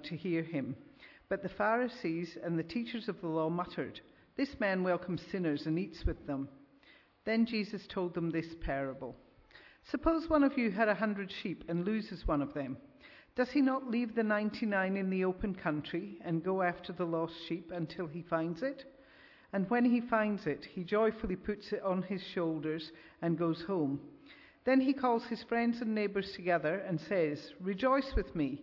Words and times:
to 0.00 0.16
hear 0.16 0.42
him. 0.42 0.76
But 1.28 1.42
the 1.42 1.48
Pharisees 1.48 2.36
and 2.42 2.58
the 2.58 2.62
teachers 2.62 3.08
of 3.08 3.20
the 3.20 3.28
law 3.28 3.48
muttered, 3.48 4.00
This 4.36 4.60
man 4.60 4.82
welcomes 4.82 5.22
sinners 5.30 5.66
and 5.66 5.78
eats 5.78 6.04
with 6.04 6.26
them. 6.26 6.48
Then 7.24 7.46
Jesus 7.46 7.86
told 7.86 8.14
them 8.14 8.30
this 8.30 8.54
parable 8.60 9.16
Suppose 9.90 10.28
one 10.28 10.44
of 10.44 10.56
you 10.56 10.70
had 10.70 10.88
a 10.88 10.94
hundred 10.94 11.30
sheep 11.30 11.64
and 11.68 11.84
loses 11.84 12.26
one 12.26 12.42
of 12.42 12.54
them. 12.54 12.76
Does 13.36 13.50
he 13.50 13.60
not 13.60 13.90
leave 13.90 14.14
the 14.14 14.22
ninety 14.22 14.64
nine 14.64 14.96
in 14.96 15.10
the 15.10 15.24
open 15.24 15.54
country 15.54 16.18
and 16.24 16.44
go 16.44 16.62
after 16.62 16.92
the 16.92 17.04
lost 17.04 17.34
sheep 17.48 17.70
until 17.72 18.06
he 18.06 18.22
finds 18.22 18.62
it? 18.62 18.84
And 19.52 19.68
when 19.70 19.84
he 19.84 20.00
finds 20.00 20.46
it, 20.46 20.64
he 20.64 20.84
joyfully 20.84 21.36
puts 21.36 21.72
it 21.72 21.82
on 21.82 22.02
his 22.02 22.22
shoulders 22.22 22.92
and 23.22 23.38
goes 23.38 23.62
home. 23.62 24.00
Then 24.64 24.80
he 24.80 24.92
calls 24.92 25.24
his 25.24 25.42
friends 25.42 25.80
and 25.80 25.94
neighbors 25.94 26.32
together 26.32 26.78
and 26.88 27.00
says, 27.00 27.52
Rejoice 27.60 28.14
with 28.16 28.34
me, 28.34 28.62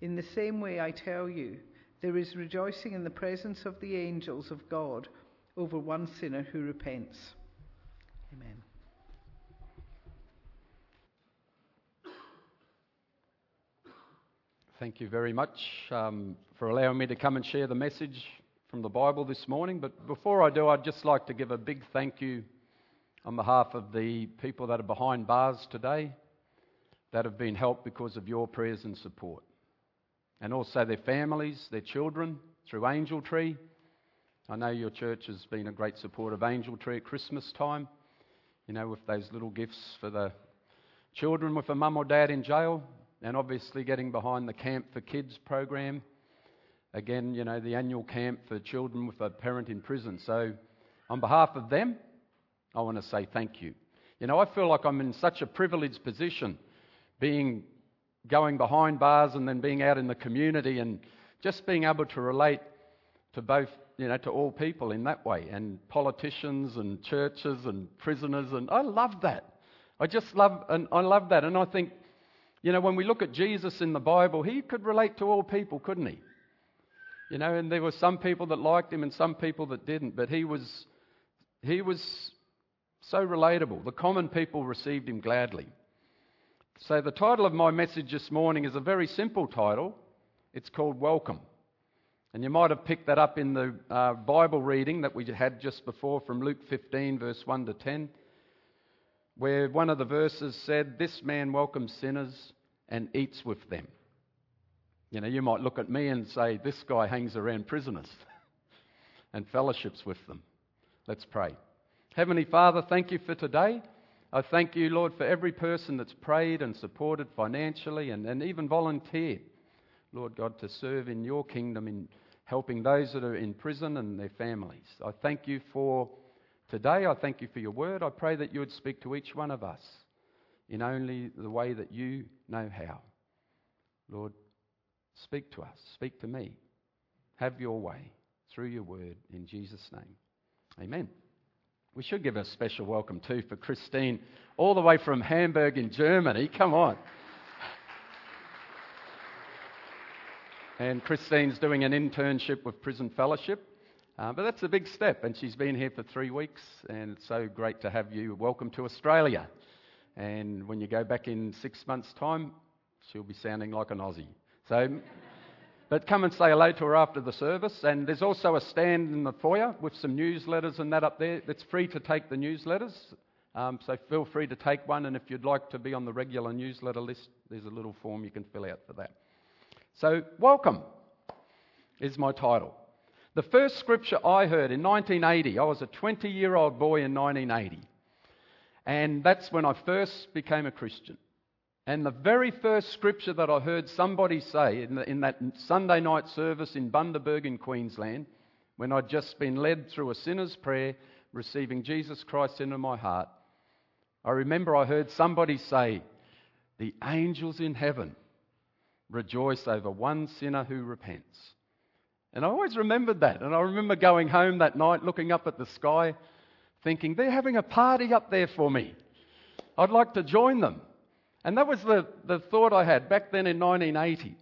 In 0.00 0.14
the 0.14 0.24
same 0.34 0.60
way, 0.60 0.80
I 0.80 0.90
tell 0.90 1.28
you, 1.28 1.56
there 2.02 2.16
is 2.18 2.36
rejoicing 2.36 2.92
in 2.92 3.02
the 3.02 3.10
presence 3.10 3.64
of 3.64 3.80
the 3.80 3.96
angels 3.96 4.50
of 4.50 4.68
God 4.68 5.08
over 5.56 5.78
one 5.78 6.08
sinner 6.20 6.42
who 6.52 6.60
repents. 6.60 7.16
Amen. 8.34 8.62
Thank 14.78 15.00
you 15.00 15.08
very 15.08 15.32
much 15.32 15.58
um, 15.90 16.36
for 16.58 16.68
allowing 16.68 16.98
me 16.98 17.06
to 17.06 17.16
come 17.16 17.36
and 17.36 17.46
share 17.46 17.66
the 17.66 17.74
message 17.74 18.22
from 18.68 18.82
the 18.82 18.90
Bible 18.90 19.24
this 19.24 19.48
morning. 19.48 19.80
But 19.80 20.06
before 20.06 20.42
I 20.42 20.50
do, 20.50 20.68
I'd 20.68 20.84
just 20.84 21.06
like 21.06 21.26
to 21.28 21.34
give 21.34 21.50
a 21.50 21.56
big 21.56 21.82
thank 21.94 22.20
you 22.20 22.44
on 23.24 23.36
behalf 23.36 23.68
of 23.72 23.90
the 23.94 24.26
people 24.26 24.66
that 24.66 24.78
are 24.78 24.82
behind 24.82 25.26
bars 25.26 25.66
today 25.70 26.12
that 27.12 27.24
have 27.24 27.38
been 27.38 27.54
helped 27.54 27.84
because 27.84 28.18
of 28.18 28.28
your 28.28 28.46
prayers 28.46 28.84
and 28.84 28.94
support 28.98 29.45
and 30.40 30.52
also 30.52 30.84
their 30.84 30.98
families, 30.98 31.66
their 31.70 31.80
children 31.80 32.38
through 32.68 32.86
Angel 32.86 33.20
Tree. 33.20 33.56
I 34.48 34.56
know 34.56 34.70
your 34.70 34.90
church 34.90 35.26
has 35.26 35.44
been 35.46 35.66
a 35.66 35.72
great 35.72 35.98
support 35.98 36.32
of 36.32 36.42
Angel 36.42 36.76
Tree 36.76 36.96
at 36.96 37.04
Christmas 37.04 37.52
time, 37.56 37.88
you 38.68 38.74
know, 38.74 38.88
with 38.88 39.04
those 39.06 39.28
little 39.32 39.50
gifts 39.50 39.96
for 40.00 40.10
the 40.10 40.32
children 41.14 41.54
with 41.54 41.68
a 41.70 41.74
mum 41.74 41.96
or 41.96 42.04
dad 42.04 42.30
in 42.30 42.42
jail, 42.42 42.82
and 43.22 43.36
obviously 43.36 43.82
getting 43.82 44.12
behind 44.12 44.48
the 44.48 44.52
Camp 44.52 44.86
for 44.92 45.00
Kids 45.00 45.38
program. 45.46 46.02
Again, 46.92 47.34
you 47.34 47.44
know, 47.44 47.60
the 47.60 47.74
annual 47.74 48.04
camp 48.04 48.40
for 48.48 48.58
children 48.58 49.06
with 49.06 49.20
a 49.20 49.30
parent 49.30 49.68
in 49.68 49.80
prison. 49.80 50.18
So, 50.24 50.52
on 51.10 51.20
behalf 51.20 51.50
of 51.54 51.68
them, 51.68 51.96
I 52.74 52.82
want 52.82 52.96
to 52.96 53.08
say 53.08 53.26
thank 53.32 53.60
you. 53.60 53.74
You 54.20 54.26
know, 54.26 54.38
I 54.38 54.46
feel 54.54 54.68
like 54.68 54.84
I'm 54.84 55.00
in 55.00 55.12
such 55.14 55.42
a 55.42 55.46
privileged 55.46 56.04
position 56.04 56.58
being 57.20 57.64
going 58.28 58.56
behind 58.56 58.98
bars 58.98 59.34
and 59.34 59.48
then 59.48 59.60
being 59.60 59.82
out 59.82 59.98
in 59.98 60.06
the 60.06 60.14
community 60.14 60.78
and 60.78 60.98
just 61.42 61.66
being 61.66 61.84
able 61.84 62.06
to 62.06 62.20
relate 62.20 62.60
to 63.34 63.42
both, 63.42 63.68
you 63.98 64.08
know, 64.08 64.16
to 64.16 64.30
all 64.30 64.50
people 64.50 64.92
in 64.92 65.04
that 65.04 65.24
way, 65.24 65.46
and 65.50 65.78
politicians 65.88 66.76
and 66.76 67.02
churches 67.02 67.66
and 67.66 67.86
prisoners, 67.98 68.52
and 68.52 68.70
I 68.70 68.80
love 68.80 69.20
that. 69.22 69.44
I 70.00 70.06
just 70.06 70.34
love, 70.34 70.64
and 70.68 70.88
I 70.92 71.00
love 71.00 71.28
that, 71.30 71.44
and 71.44 71.56
I 71.56 71.64
think, 71.66 71.92
you 72.62 72.72
know, 72.72 72.80
when 72.80 72.96
we 72.96 73.04
look 73.04 73.22
at 73.22 73.32
Jesus 73.32 73.80
in 73.80 73.92
the 73.92 74.00
Bible, 74.00 74.42
he 74.42 74.62
could 74.62 74.84
relate 74.84 75.18
to 75.18 75.26
all 75.26 75.42
people, 75.42 75.78
couldn't 75.78 76.06
he? 76.06 76.18
You 77.30 77.38
know, 77.38 77.54
and 77.54 77.70
there 77.70 77.82
were 77.82 77.92
some 77.92 78.18
people 78.18 78.46
that 78.46 78.58
liked 78.58 78.92
him 78.92 79.02
and 79.02 79.12
some 79.12 79.34
people 79.34 79.66
that 79.66 79.86
didn't, 79.86 80.16
but 80.16 80.28
he 80.28 80.44
was, 80.44 80.86
he 81.62 81.82
was 81.82 82.02
so 83.02 83.18
relatable. 83.18 83.84
The 83.84 83.92
common 83.92 84.28
people 84.28 84.64
received 84.64 85.08
him 85.08 85.20
gladly. 85.20 85.66
So, 86.80 87.00
the 87.00 87.10
title 87.10 87.46
of 87.46 87.54
my 87.54 87.70
message 87.70 88.12
this 88.12 88.30
morning 88.30 88.66
is 88.66 88.74
a 88.74 88.80
very 88.80 89.06
simple 89.06 89.46
title. 89.46 89.96
It's 90.52 90.68
called 90.68 91.00
Welcome. 91.00 91.40
And 92.34 92.44
you 92.44 92.50
might 92.50 92.70
have 92.70 92.84
picked 92.84 93.06
that 93.06 93.18
up 93.18 93.38
in 93.38 93.54
the 93.54 93.74
uh, 93.90 94.12
Bible 94.12 94.60
reading 94.60 95.00
that 95.00 95.14
we 95.14 95.24
had 95.24 95.58
just 95.58 95.86
before 95.86 96.20
from 96.20 96.42
Luke 96.42 96.58
15, 96.68 97.18
verse 97.18 97.40
1 97.46 97.66
to 97.66 97.72
10, 97.72 98.10
where 99.38 99.70
one 99.70 99.88
of 99.88 99.96
the 99.96 100.04
verses 100.04 100.54
said, 100.66 100.98
This 100.98 101.22
man 101.24 101.50
welcomes 101.50 101.96
sinners 101.98 102.52
and 102.90 103.08
eats 103.14 103.42
with 103.42 103.70
them. 103.70 103.88
You 105.10 105.22
know, 105.22 105.28
you 105.28 105.40
might 105.40 105.62
look 105.62 105.78
at 105.78 105.88
me 105.88 106.08
and 106.08 106.28
say, 106.28 106.60
This 106.62 106.84
guy 106.86 107.06
hangs 107.06 107.36
around 107.36 107.66
prisoners 107.66 108.08
and 109.32 109.46
fellowships 109.48 110.04
with 110.04 110.18
them. 110.28 110.42
Let's 111.08 111.24
pray. 111.24 111.54
Heavenly 112.14 112.44
Father, 112.44 112.82
thank 112.86 113.10
you 113.10 113.18
for 113.24 113.34
today. 113.34 113.80
I 114.32 114.42
thank 114.42 114.74
you, 114.74 114.90
Lord, 114.90 115.14
for 115.16 115.24
every 115.24 115.52
person 115.52 115.96
that's 115.96 116.14
prayed 116.14 116.60
and 116.62 116.76
supported 116.76 117.28
financially 117.36 118.10
and, 118.10 118.26
and 118.26 118.42
even 118.42 118.68
volunteered, 118.68 119.42
Lord 120.12 120.36
God, 120.36 120.58
to 120.60 120.68
serve 120.68 121.08
in 121.08 121.24
your 121.24 121.44
kingdom 121.44 121.86
in 121.86 122.08
helping 122.44 122.82
those 122.82 123.12
that 123.12 123.24
are 123.24 123.36
in 123.36 123.54
prison 123.54 123.96
and 123.96 124.18
their 124.18 124.30
families. 124.36 124.86
I 125.04 125.10
thank 125.22 125.46
you 125.46 125.60
for 125.72 126.08
today. 126.68 127.06
I 127.06 127.14
thank 127.14 127.40
you 127.40 127.48
for 127.52 127.60
your 127.60 127.70
word. 127.70 128.02
I 128.02 128.10
pray 128.10 128.36
that 128.36 128.52
you 128.52 128.60
would 128.60 128.72
speak 128.72 129.00
to 129.02 129.14
each 129.14 129.34
one 129.34 129.50
of 129.50 129.62
us 129.62 129.82
in 130.68 130.82
only 130.82 131.30
the 131.36 131.50
way 131.50 131.72
that 131.72 131.92
you 131.92 132.24
know 132.48 132.68
how. 132.72 133.00
Lord, 134.10 134.32
speak 135.14 135.50
to 135.52 135.62
us, 135.62 135.78
speak 135.94 136.20
to 136.20 136.26
me. 136.26 136.52
Have 137.36 137.60
your 137.60 137.80
way 137.80 138.12
through 138.52 138.66
your 138.66 138.82
word 138.82 139.16
in 139.32 139.46
Jesus' 139.46 139.88
name. 139.92 140.16
Amen. 140.80 141.08
We 141.96 142.02
should 142.02 142.22
give 142.22 142.36
a 142.36 142.44
special 142.44 142.84
welcome 142.84 143.20
too 143.26 143.42
for 143.48 143.56
Christine, 143.56 144.20
all 144.58 144.74
the 144.74 144.82
way 144.82 144.98
from 144.98 145.18
Hamburg 145.22 145.78
in 145.78 145.90
Germany. 145.90 146.46
Come 146.46 146.74
on. 146.74 146.98
And 150.78 151.02
Christine's 151.02 151.58
doing 151.58 151.84
an 151.84 151.92
internship 151.92 152.64
with 152.64 152.82
Prison 152.82 153.08
Fellowship. 153.16 153.66
Uh, 154.18 154.34
but 154.34 154.42
that's 154.42 154.62
a 154.62 154.68
big 154.68 154.86
step, 154.88 155.24
and 155.24 155.34
she's 155.34 155.56
been 155.56 155.74
here 155.74 155.88
for 155.88 156.02
three 156.02 156.30
weeks, 156.30 156.60
and 156.90 157.16
it's 157.16 157.26
so 157.26 157.48
great 157.48 157.80
to 157.80 157.88
have 157.88 158.12
you. 158.12 158.34
Welcome 158.34 158.68
to 158.72 158.84
Australia. 158.84 159.48
And 160.18 160.68
when 160.68 160.82
you 160.82 160.86
go 160.86 161.02
back 161.02 161.28
in 161.28 161.54
six 161.62 161.86
months' 161.86 162.12
time, 162.18 162.52
she'll 163.10 163.22
be 163.22 163.32
sounding 163.32 163.70
like 163.70 163.90
an 163.90 164.00
Aussie. 164.00 164.28
So 164.68 165.00
but 165.88 166.06
come 166.06 166.24
and 166.24 166.32
say 166.32 166.50
hello 166.50 166.72
to 166.72 166.84
her 166.84 166.96
after 166.96 167.20
the 167.20 167.32
service. 167.32 167.84
And 167.84 168.06
there's 168.06 168.22
also 168.22 168.56
a 168.56 168.60
stand 168.60 169.12
in 169.14 169.22
the 169.22 169.32
foyer 169.32 169.74
with 169.80 169.94
some 169.94 170.16
newsletters 170.16 170.78
and 170.78 170.92
that 170.92 171.04
up 171.04 171.18
there. 171.18 171.42
It's 171.46 171.62
free 171.64 171.86
to 171.88 172.00
take 172.00 172.28
the 172.28 172.36
newsletters. 172.36 172.94
Um, 173.54 173.78
so 173.86 173.96
feel 174.10 174.24
free 174.24 174.46
to 174.48 174.56
take 174.56 174.86
one. 174.88 175.06
And 175.06 175.16
if 175.16 175.22
you'd 175.28 175.44
like 175.44 175.70
to 175.70 175.78
be 175.78 175.94
on 175.94 176.04
the 176.04 176.12
regular 176.12 176.52
newsletter 176.52 177.00
list, 177.00 177.28
there's 177.50 177.64
a 177.64 177.70
little 177.70 177.94
form 178.02 178.24
you 178.24 178.30
can 178.30 178.44
fill 178.52 178.64
out 178.64 178.80
for 178.86 178.94
that. 178.94 179.12
So, 179.94 180.22
welcome 180.38 180.80
is 182.00 182.18
my 182.18 182.32
title. 182.32 182.74
The 183.34 183.42
first 183.42 183.78
scripture 183.78 184.18
I 184.26 184.46
heard 184.46 184.70
in 184.70 184.82
1980, 184.82 185.58
I 185.58 185.62
was 185.62 185.80
a 185.82 185.86
20 185.86 186.28
year 186.28 186.54
old 186.54 186.78
boy 186.78 187.02
in 187.02 187.14
1980. 187.14 187.80
And 188.84 189.24
that's 189.24 189.50
when 189.50 189.64
I 189.64 189.74
first 189.86 190.34
became 190.34 190.66
a 190.66 190.70
Christian. 190.70 191.16
And 191.86 192.04
the 192.04 192.10
very 192.10 192.50
first 192.50 192.92
scripture 192.92 193.32
that 193.34 193.48
I 193.48 193.60
heard 193.60 193.88
somebody 193.90 194.40
say 194.40 194.82
in, 194.82 194.96
the, 194.96 195.08
in, 195.08 195.20
that 195.20 195.38
Sunday 195.68 196.00
night 196.00 196.26
service 196.34 196.74
in 196.74 196.90
Bundaberg 196.90 197.44
in 197.44 197.58
Queensland, 197.58 198.26
when 198.76 198.90
I'd 198.90 199.08
just 199.08 199.38
been 199.38 199.54
led 199.54 199.88
through 199.90 200.10
a 200.10 200.16
sinner's 200.16 200.56
prayer, 200.56 200.96
receiving 201.32 201.84
Jesus 201.84 202.24
Christ 202.24 202.60
into 202.60 202.76
my 202.76 202.96
heart, 202.96 203.28
I 204.24 204.32
remember 204.32 204.74
I 204.74 204.84
heard 204.84 205.10
somebody 205.12 205.58
say, 205.58 206.02
The 206.78 206.92
angels 207.04 207.60
in 207.60 207.74
heaven 207.74 208.16
rejoice 209.08 209.62
over 209.68 209.88
one 209.88 210.28
sinner 210.40 210.64
who 210.64 210.82
repents. 210.82 211.38
And 212.32 212.44
I 212.44 212.48
always 212.48 212.76
remembered 212.76 213.20
that. 213.20 213.42
And 213.42 213.54
I 213.54 213.60
remember 213.60 213.94
going 213.94 214.26
home 214.26 214.58
that 214.58 214.76
night, 214.76 215.04
looking 215.04 215.30
up 215.30 215.46
at 215.46 215.56
the 215.56 215.66
sky, 215.76 216.14
thinking, 216.82 217.14
They're 217.14 217.30
having 217.30 217.56
a 217.56 217.62
party 217.62 218.12
up 218.12 218.28
there 218.32 218.48
for 218.56 218.68
me. 218.68 218.92
I'd 219.78 219.90
like 219.90 220.14
to 220.14 220.24
join 220.24 220.60
them. 220.60 220.80
And 221.46 221.56
that 221.58 221.68
was 221.68 221.80
the, 221.82 222.08
the 222.24 222.40
thought 222.40 222.72
I 222.72 222.82
had 222.82 223.08
back 223.08 223.30
then 223.30 223.46
in 223.46 223.60
1980. 223.60 224.36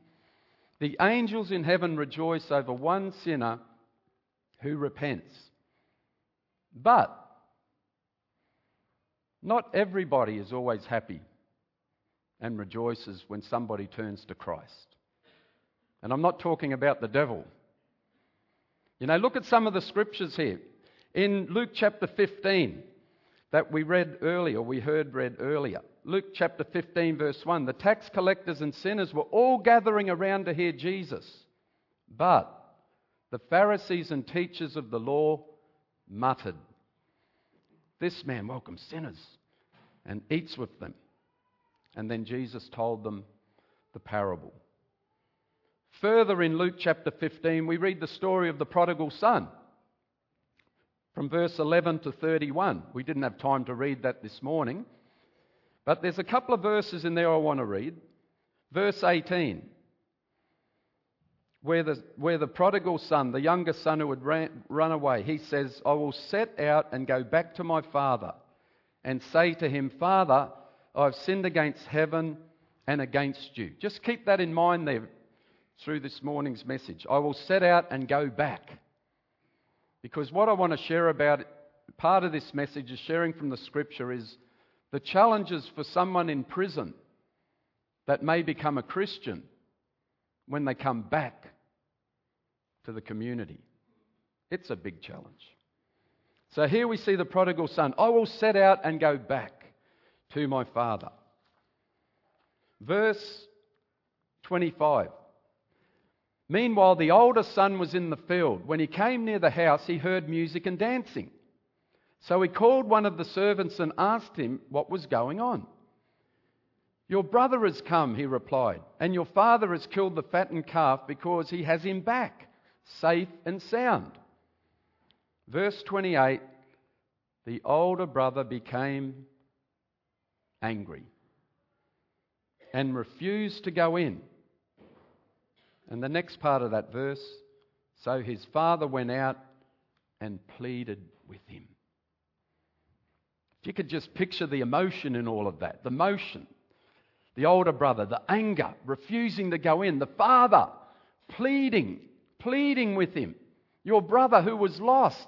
The 0.81 0.97
angels 1.03 1.51
in 1.51 1.63
heaven 1.63 1.99
rejoice 1.99 2.51
over 2.51 2.73
one 2.73 3.13
sinner 3.23 3.59
who 4.63 4.79
repents. 4.79 5.31
But 6.75 7.15
not 9.43 9.69
everybody 9.75 10.39
is 10.39 10.51
always 10.51 10.87
happy 10.87 11.21
and 12.41 12.59
rejoices 12.59 13.23
when 13.29 13.43
somebody 13.43 13.87
turns 13.87 14.25
to 14.29 14.35
Christ. 14.35 14.97
And 16.03 16.11
I'm 16.11 16.23
not 16.23 16.41
talking 16.41 16.73
about 16.73 17.03
the 17.03 17.09
devil. 17.09 17.45
You 18.99 19.09
know, 19.09 19.19
look 19.19 19.37
at 19.37 19.45
some 19.45 19.67
of 19.67 19.75
the 19.75 19.83
scriptures 19.83 20.35
here. 20.37 20.59
In 21.13 21.49
Luke 21.51 21.71
chapter 21.75 22.07
15, 22.07 22.83
that 23.53 23.71
we 23.71 23.83
read 23.83 24.17
earlier, 24.23 24.63
we 24.63 24.81
heard 24.81 25.13
read 25.13 25.37
earlier. 25.39 25.83
Luke 26.05 26.35
chapter 26.35 26.65
15, 26.65 27.17
verse 27.17 27.41
1 27.45 27.65
the 27.65 27.73
tax 27.73 28.11
collectors 28.13 28.61
and 28.61 28.75
sinners 28.75 29.15
were 29.15 29.23
all 29.23 29.59
gathering 29.59 30.11
around 30.11 30.45
to 30.45 30.55
hear 30.55 30.73
Jesus. 30.73 31.27
But 32.17 32.51
the 33.31 33.39
Pharisees 33.51 34.11
and 34.11 34.27
teachers 34.27 34.77
of 34.77 34.91
the 34.91 35.01
law 35.01 35.45
muttered, 36.09 36.57
This 38.01 38.25
man 38.25 38.47
welcomes 38.47 38.83
sinners 38.91 39.19
and 40.05 40.21
eats 40.31 40.59
with 40.59 40.79
them. 40.79 40.95
And 41.97 42.11
then 42.11 42.25
Jesus 42.25 42.69
told 42.73 43.03
them 43.03 43.25
the 43.95 44.01
parable. 44.01 44.53
Further 46.01 46.43
in 46.43 46.59
Luke 46.59 46.75
chapter 46.79 47.13
15, 47.13 47.67
we 47.67 47.77
read 47.77 48.01
the 48.01 48.07
story 48.07 48.51
of 48.51 48.59
the 48.59 48.67
prodigal 48.67 49.11
son 49.11 49.49
from 51.15 51.31
verse 51.31 51.59
11 51.59 52.01
to 52.01 52.13
31. 52.13 52.83
We 52.93 53.05
didn't 53.05 53.23
have 53.23 53.39
time 53.39 53.65
to 53.67 53.75
read 53.75 54.03
that 54.03 54.23
this 54.23 54.43
morning, 54.43 54.85
but 55.85 56.03
there's 56.03 56.19
a 56.19 56.25
couple 56.25 56.55
of 56.55 56.63
verses 56.63 57.05
in 57.05 57.15
there 57.15 57.33
I 57.33 57.37
want 57.37 57.59
to 57.59 57.65
read. 57.65 57.97
Verse 58.73 59.05
18, 59.05 59.63
where 61.63 61.83
the, 61.83 62.03
where 62.17 62.39
the 62.39 62.47
prodigal 62.47 62.99
son, 62.99 63.33
the 63.33 63.41
younger 63.41 63.73
son 63.73 64.01
who 64.01 64.11
had 64.11 64.23
ran, 64.23 64.65
run 64.69 64.93
away, 64.93 65.23
he 65.23 65.39
says, 65.39 65.81
I 65.87 65.93
will 65.93 66.13
set 66.13 66.59
out 66.61 66.93
and 66.93 67.07
go 67.07 67.23
back 67.23 67.55
to 67.55 67.65
my 67.65 67.81
father 67.81 68.35
and 69.05 69.23
say 69.33 69.55
to 69.55 69.69
him, 69.69 69.91
Father, 69.99 70.51
I've 70.95 71.15
sinned 71.15 71.47
against 71.47 71.87
heaven 71.87 72.37
and 72.87 73.01
against 73.01 73.57
you. 73.57 73.73
Just 73.81 74.03
keep 74.03 74.27
that 74.27 74.41
in 74.41 74.53
mind 74.53 74.87
there 74.87 75.09
through 75.83 76.01
this 76.01 76.23
morning's 76.23 76.65
message. 76.65 77.07
I 77.09 77.19
will 77.19 77.35
set 77.35 77.63
out 77.63 77.87
and 77.91 78.09
go 78.09 78.29
back. 78.29 78.71
Because 80.03 80.31
what 80.31 80.49
I 80.49 80.53
want 80.53 80.73
to 80.73 80.79
share 80.79 81.09
about, 81.09 81.47
part 81.97 82.25
of 82.25 82.33
this 82.33 82.53
message 82.53 82.91
is 82.91 82.99
sharing 82.99 83.33
from 83.33 83.49
the 83.49 83.57
scripture, 83.57 84.13
is 84.13 84.37
the 84.95 85.01
challenges 85.01 85.69
for 85.75 85.83
someone 85.83 86.31
in 86.31 86.45
prison 86.45 86.95
that 88.07 88.23
may 88.23 88.43
become 88.43 88.79
a 88.79 88.83
Christian 88.83 89.43
when 90.47 90.65
they 90.65 90.75
come 90.75 91.03
back 91.03 91.49
to 92.85 92.93
the 92.93 93.01
community. 93.01 93.59
It's 94.53 94.71
a 94.71 94.77
big 94.77 95.03
challenge. 95.03 95.51
So 96.55 96.69
here 96.69 96.87
we 96.87 96.97
see 96.97 97.17
the 97.17 97.25
prodigal 97.25 97.67
son. 97.67 97.95
I 97.99 98.09
will 98.11 98.27
set 98.27 98.55
out 98.55 98.83
and 98.85 99.01
go 99.01 99.17
back 99.17 99.65
to 100.35 100.47
my 100.47 100.63
father. 100.63 101.11
Verse 102.81 103.49
25. 104.45 105.09
Meanwhile, 106.49 106.95
the 106.95 107.11
older 107.11 107.43
son 107.43 107.81
was 107.81 107.95
in 107.95 108.11
the 108.11 108.17
field. 108.29 108.65
When 108.65 108.79
he 108.79 108.87
came 108.87 109.25
near 109.25 109.41
the 109.41 109.51
house, 109.51 109.83
he 109.89 109.99
heard 109.99 110.29
music 110.29 110.67
and 110.67 110.79
dancing. 110.79 111.33
So 112.27 112.41
he 112.41 112.49
called 112.49 112.87
one 112.89 113.05
of 113.05 113.19
the 113.19 113.25
servants 113.25 113.79
and 113.79 113.93
asked 113.99 114.37
him 114.37 114.61
what 114.71 114.91
was 114.91 115.05
going 115.07 115.41
on. 115.41 115.67
Your 117.07 117.23
brother 117.23 117.67
has 117.67 117.83
come, 117.83 118.15
he 118.15 118.25
replied, 118.25 118.81
and 118.99 119.13
your 119.13 119.27
father 119.27 119.73
has 119.73 119.87
killed 119.87 120.17
the 120.17 120.23
fattened 120.23 120.67
calf 120.67 121.01
because 121.07 121.51
he 121.51 121.65
has 121.65 121.83
him 121.83 122.01
back, 122.01 122.49
safe 123.01 123.29
and 123.45 123.61
sound. 123.63 124.13
Verse 125.49 125.83
28 125.87 126.41
The 127.45 127.61
older 127.63 128.07
brother 128.07 128.43
became 128.43 129.27
angry 130.63 131.03
and 132.73 132.97
refused 132.97 133.65
to 133.65 133.71
go 133.71 133.97
in. 133.97 134.23
And 135.91 136.03
the 136.03 136.09
next 136.09 136.41
part 136.41 136.63
of 136.63 136.71
that 136.71 136.91
verse 136.91 137.23
so 138.03 138.23
his 138.23 138.45
father 138.53 138.87
went 138.87 139.11
out 139.11 139.39
and 140.21 140.39
pleaded 140.59 141.01
with 141.29 141.41
him. 141.47 141.65
You 143.65 143.73
could 143.73 143.89
just 143.89 144.15
picture 144.15 144.47
the 144.47 144.61
emotion 144.61 145.17
in 145.17 145.27
all 145.27 145.47
of 145.47 145.61
that 145.61 145.83
the 145.85 145.91
motion, 145.91 146.47
the 147.35 147.47
older 147.47 147.73
brother, 147.73 148.07
the 148.07 148.23
anger, 148.29 148.75
refusing 148.85 149.51
to 149.51 149.59
go 149.59 149.83
in, 149.83 149.99
the 149.99 150.07
father 150.07 150.69
pleading, 151.29 152.01
pleading 152.39 152.95
with 152.95 153.15
him. 153.15 153.35
Your 153.83 154.03
brother 154.03 154.43
who 154.43 154.57
was 154.57 154.81
lost, 154.81 155.27